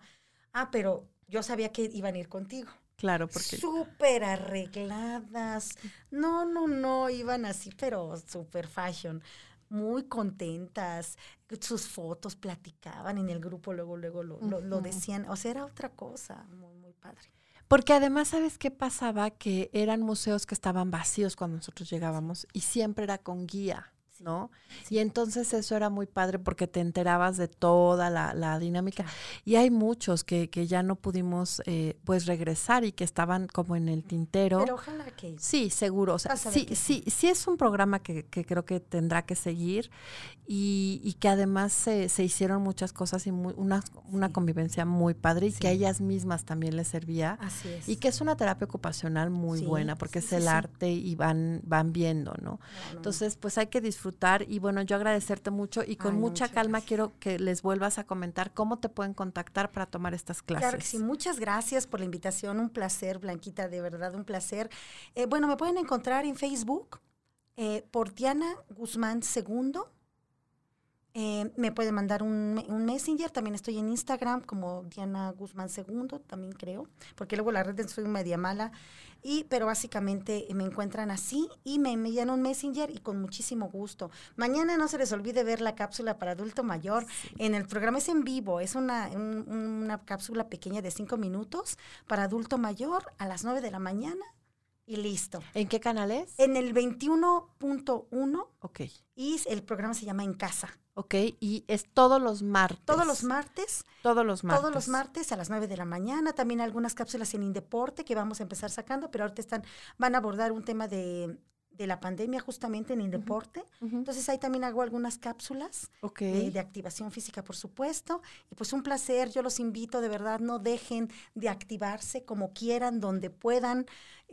[0.52, 2.70] Ah, pero yo sabía que iban a ir contigo.
[2.96, 3.56] Claro, porque...
[3.58, 5.76] Súper arregladas.
[6.10, 9.22] No, no, no, iban así, pero súper fashion.
[9.68, 11.16] Muy contentas.
[11.60, 15.28] Sus fotos platicaban en el grupo, luego, luego lo, lo decían.
[15.28, 16.44] O sea, era otra cosa.
[16.50, 17.30] Muy, muy padre.
[17.68, 19.30] Porque además, ¿sabes qué pasaba?
[19.30, 23.92] Que eran museos que estaban vacíos cuando nosotros llegábamos y siempre era con guía.
[24.20, 24.50] ¿No?
[24.90, 29.04] Y entonces eso era muy padre porque te enterabas de toda la, dinámica.
[29.44, 33.76] Y hay muchos que, que ya no pudimos eh, pues regresar y que estaban como
[33.76, 34.60] en el tintero.
[34.60, 35.36] Pero ojalá que...
[35.38, 36.14] Sí, seguro.
[36.14, 39.90] O sea, sí, sí, sí es un programa que, que, creo que tendrá que seguir
[40.46, 45.48] y, y que además se, se, hicieron muchas cosas y una, una convivencia muy padre
[45.48, 47.38] y que a ellas mismas también les servía.
[47.40, 47.88] Así es.
[47.88, 51.92] Y que es una terapia ocupacional muy buena porque es el arte y van, van
[51.92, 52.60] viendo, ¿no?
[52.92, 56.48] Entonces, pues hay que disfrutar disfrutar y bueno, yo agradecerte mucho y con Ay, mucha
[56.48, 56.88] calma gracias.
[56.88, 60.62] quiero que les vuelvas a comentar cómo te pueden contactar para tomar estas clases.
[60.62, 64.70] Claro que sí, muchas gracias por la invitación, un placer, Blanquita, de verdad, un placer.
[65.14, 67.00] Eh, bueno, me pueden encontrar en Facebook
[67.56, 69.92] eh, por Diana Guzmán Segundo.
[71.20, 75.68] Eh, me pueden mandar un, me- un messenger, también estoy en Instagram como Diana Guzmán
[75.68, 78.70] Segundo, también creo, porque luego la red soy media mala,
[79.20, 84.12] y, pero básicamente me encuentran así y me envían un messenger y con muchísimo gusto.
[84.36, 87.04] Mañana no se les olvide ver la cápsula para adulto mayor
[87.38, 91.78] en el programa, es en vivo, es una, un- una cápsula pequeña de cinco minutos
[92.06, 94.24] para adulto mayor a las 9 de la mañana
[94.86, 95.42] y listo.
[95.54, 96.38] ¿En qué canal es?
[96.38, 98.80] En el 21.1 Ok,
[99.16, 100.68] y el programa se llama En Casa.
[100.98, 102.84] Ok, y es todos los martes.
[102.84, 104.60] Todos los martes, Todos los martes.
[104.62, 106.32] todos los martes a las 9 de la mañana.
[106.32, 109.62] También algunas cápsulas en Indeporte que vamos a empezar sacando, pero ahorita están,
[109.96, 111.38] van a abordar un tema de,
[111.70, 113.64] de la pandemia justamente en Indeporte.
[113.80, 116.18] Ujú, Entonces ahí también hago algunas cápsulas Ok.
[116.20, 118.20] de, de activación física, por supuesto.
[118.50, 122.98] Y pues un placer, yo los invito, de verdad, no dejen de activarse como quieran,
[122.98, 123.86] donde puedan,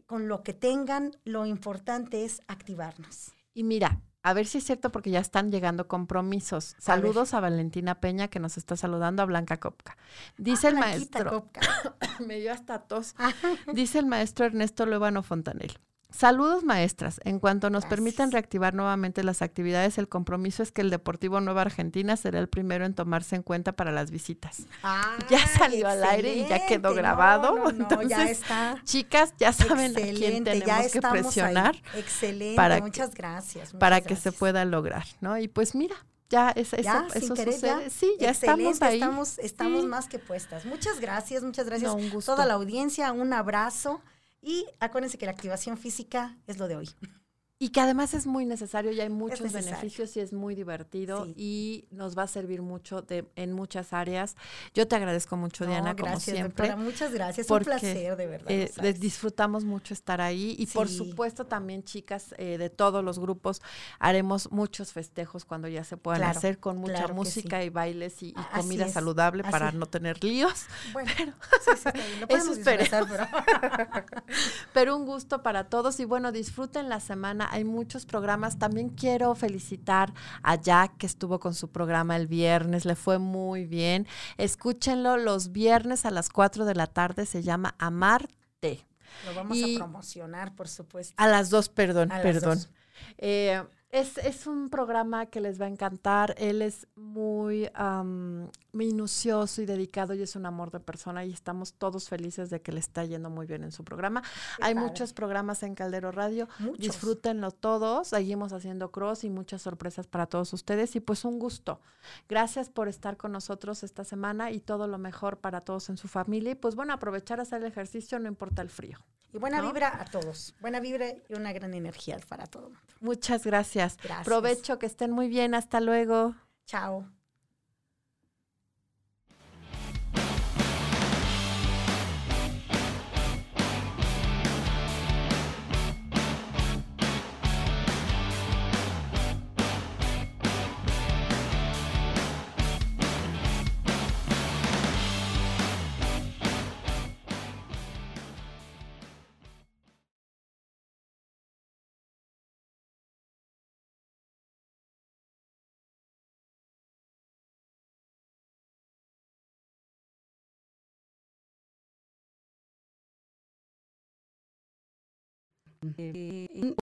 [0.08, 1.12] con lo que tengan.
[1.24, 3.34] Lo importante es activarnos.
[3.54, 6.76] Y mira, a ver si es cierto porque ya están llegando compromisos.
[6.80, 9.98] Saludos a, Valentina Peña que nos está saludando, a Blanca Copca.
[10.36, 11.48] Dice Ah, el maestro,
[12.26, 13.14] me dio hasta tos.
[13.72, 15.78] Dice el maestro Ernesto Luevano Fontanel.
[16.16, 17.20] Saludos maestras.
[17.26, 18.34] En cuanto nos permitan Gracias.
[18.34, 22.86] reactivar nuevamente las actividades, el compromiso es que el Deportivo Nueva Argentina será el primero
[22.86, 24.60] en tomarse en cuenta para las visitas.
[25.30, 26.90] Ya Ay, salió al aire y ya quedó excelente.
[26.90, 28.82] No, grabado, no, no, ya entonces, está.
[28.86, 31.24] Chicas, ya saben a quién Excelente, tenemos ya que estamos ahí.
[31.24, 33.66] presionar Excelente, para que- muchas gracias.
[33.74, 34.36] muchas para que se gracias.
[34.36, 35.38] pueda lograr, ¿no?
[35.38, 35.96] Y pues mira,
[36.30, 37.60] ya es- eso, Ya, sin eso querer, ya.
[37.76, 37.90] sucede.
[37.90, 38.94] Sí, ya estamos Excelente, ahí.
[38.96, 39.88] Estamos, estamos Sí.
[39.88, 40.66] más que puestas.
[40.66, 41.92] Muchas gracias, muchas gracias.
[41.92, 42.34] No, un gusto.
[42.34, 44.02] Toda la audiencia, un abrazo.
[44.46, 46.90] Y acuérdense que la activación física es lo de hoy.
[47.66, 51.34] Y que además es muy necesario y hay muchos beneficios y es muy divertido Sí.
[51.36, 54.36] y nos va a servir mucho de, en muchas áreas.
[54.76, 56.68] Yo te agradezco mucho, No, Diana, como gracias, siempre.
[56.68, 57.48] doctora, muchas gracias.
[57.48, 58.52] porque, un placer, de verdad.
[58.52, 63.18] Eh, les disfrutamos mucho estar ahí y por supuesto también chicas eh, de todos los
[63.18, 63.64] grupos
[63.98, 67.66] haremos muchos festejos cuando ya se puedan Claro, hacer con mucha claro música sí.
[67.66, 70.66] y bailes y, comida es, saludable para no tener líos.
[70.94, 71.10] Bueno,
[72.30, 73.28] disfrazar, pero-
[74.72, 77.50] Pero un gusto para todos y bueno, disfruten la semana.
[77.56, 78.60] Hay muchos programas.
[78.60, 82.84] También quiero felicitar a Jack que estuvo con su programa el viernes.
[82.84, 84.08] Le fue muy bien.
[84.36, 87.26] Escúchenlo los viernes a las 4 de la tarde.
[87.26, 88.86] Se llama Amarte.
[89.26, 91.14] Lo vamos Y- a promocionar, por supuesto.
[91.16, 92.58] A las dos, perdón, A las perdón.
[92.58, 92.70] dos.
[93.20, 93.64] Eh,
[93.96, 96.36] es, es un programa que les va a encantar.
[96.38, 101.74] Él es muy am, minucioso y dedicado y es un amor de persona y estamos
[101.76, 104.22] todos felices de que le está yendo muy bien en su programa.
[104.22, 104.88] Qué Hay padre.
[104.90, 106.50] muchos programas en Caldero Radio.
[106.60, 106.80] Muchos.
[106.80, 108.10] Disfrútenlo todos.
[108.10, 110.94] Seguimos haciendo cross y muchas sorpresas para todos ustedes.
[110.98, 111.80] Y pues un gusto.
[112.28, 116.10] Gracias por estar con nosotros esta semana y todo lo mejor para todos en su
[116.10, 116.52] familia.
[116.52, 119.00] Y pues bueno, aprovechar a hacer el ejercicio, no importa el frío.
[119.36, 119.68] Y buena ¿no?
[119.68, 120.56] vibra a todos.
[120.62, 122.94] Buena vibra y una gran energía para todo el mundo.
[123.02, 123.98] Muchas gracias.
[123.98, 124.26] Gracias.
[124.26, 125.54] Provecho, que estén muy bien.
[125.54, 126.36] Hasta luego.
[126.66, 127.06] Chao.
[165.98, 166.74] in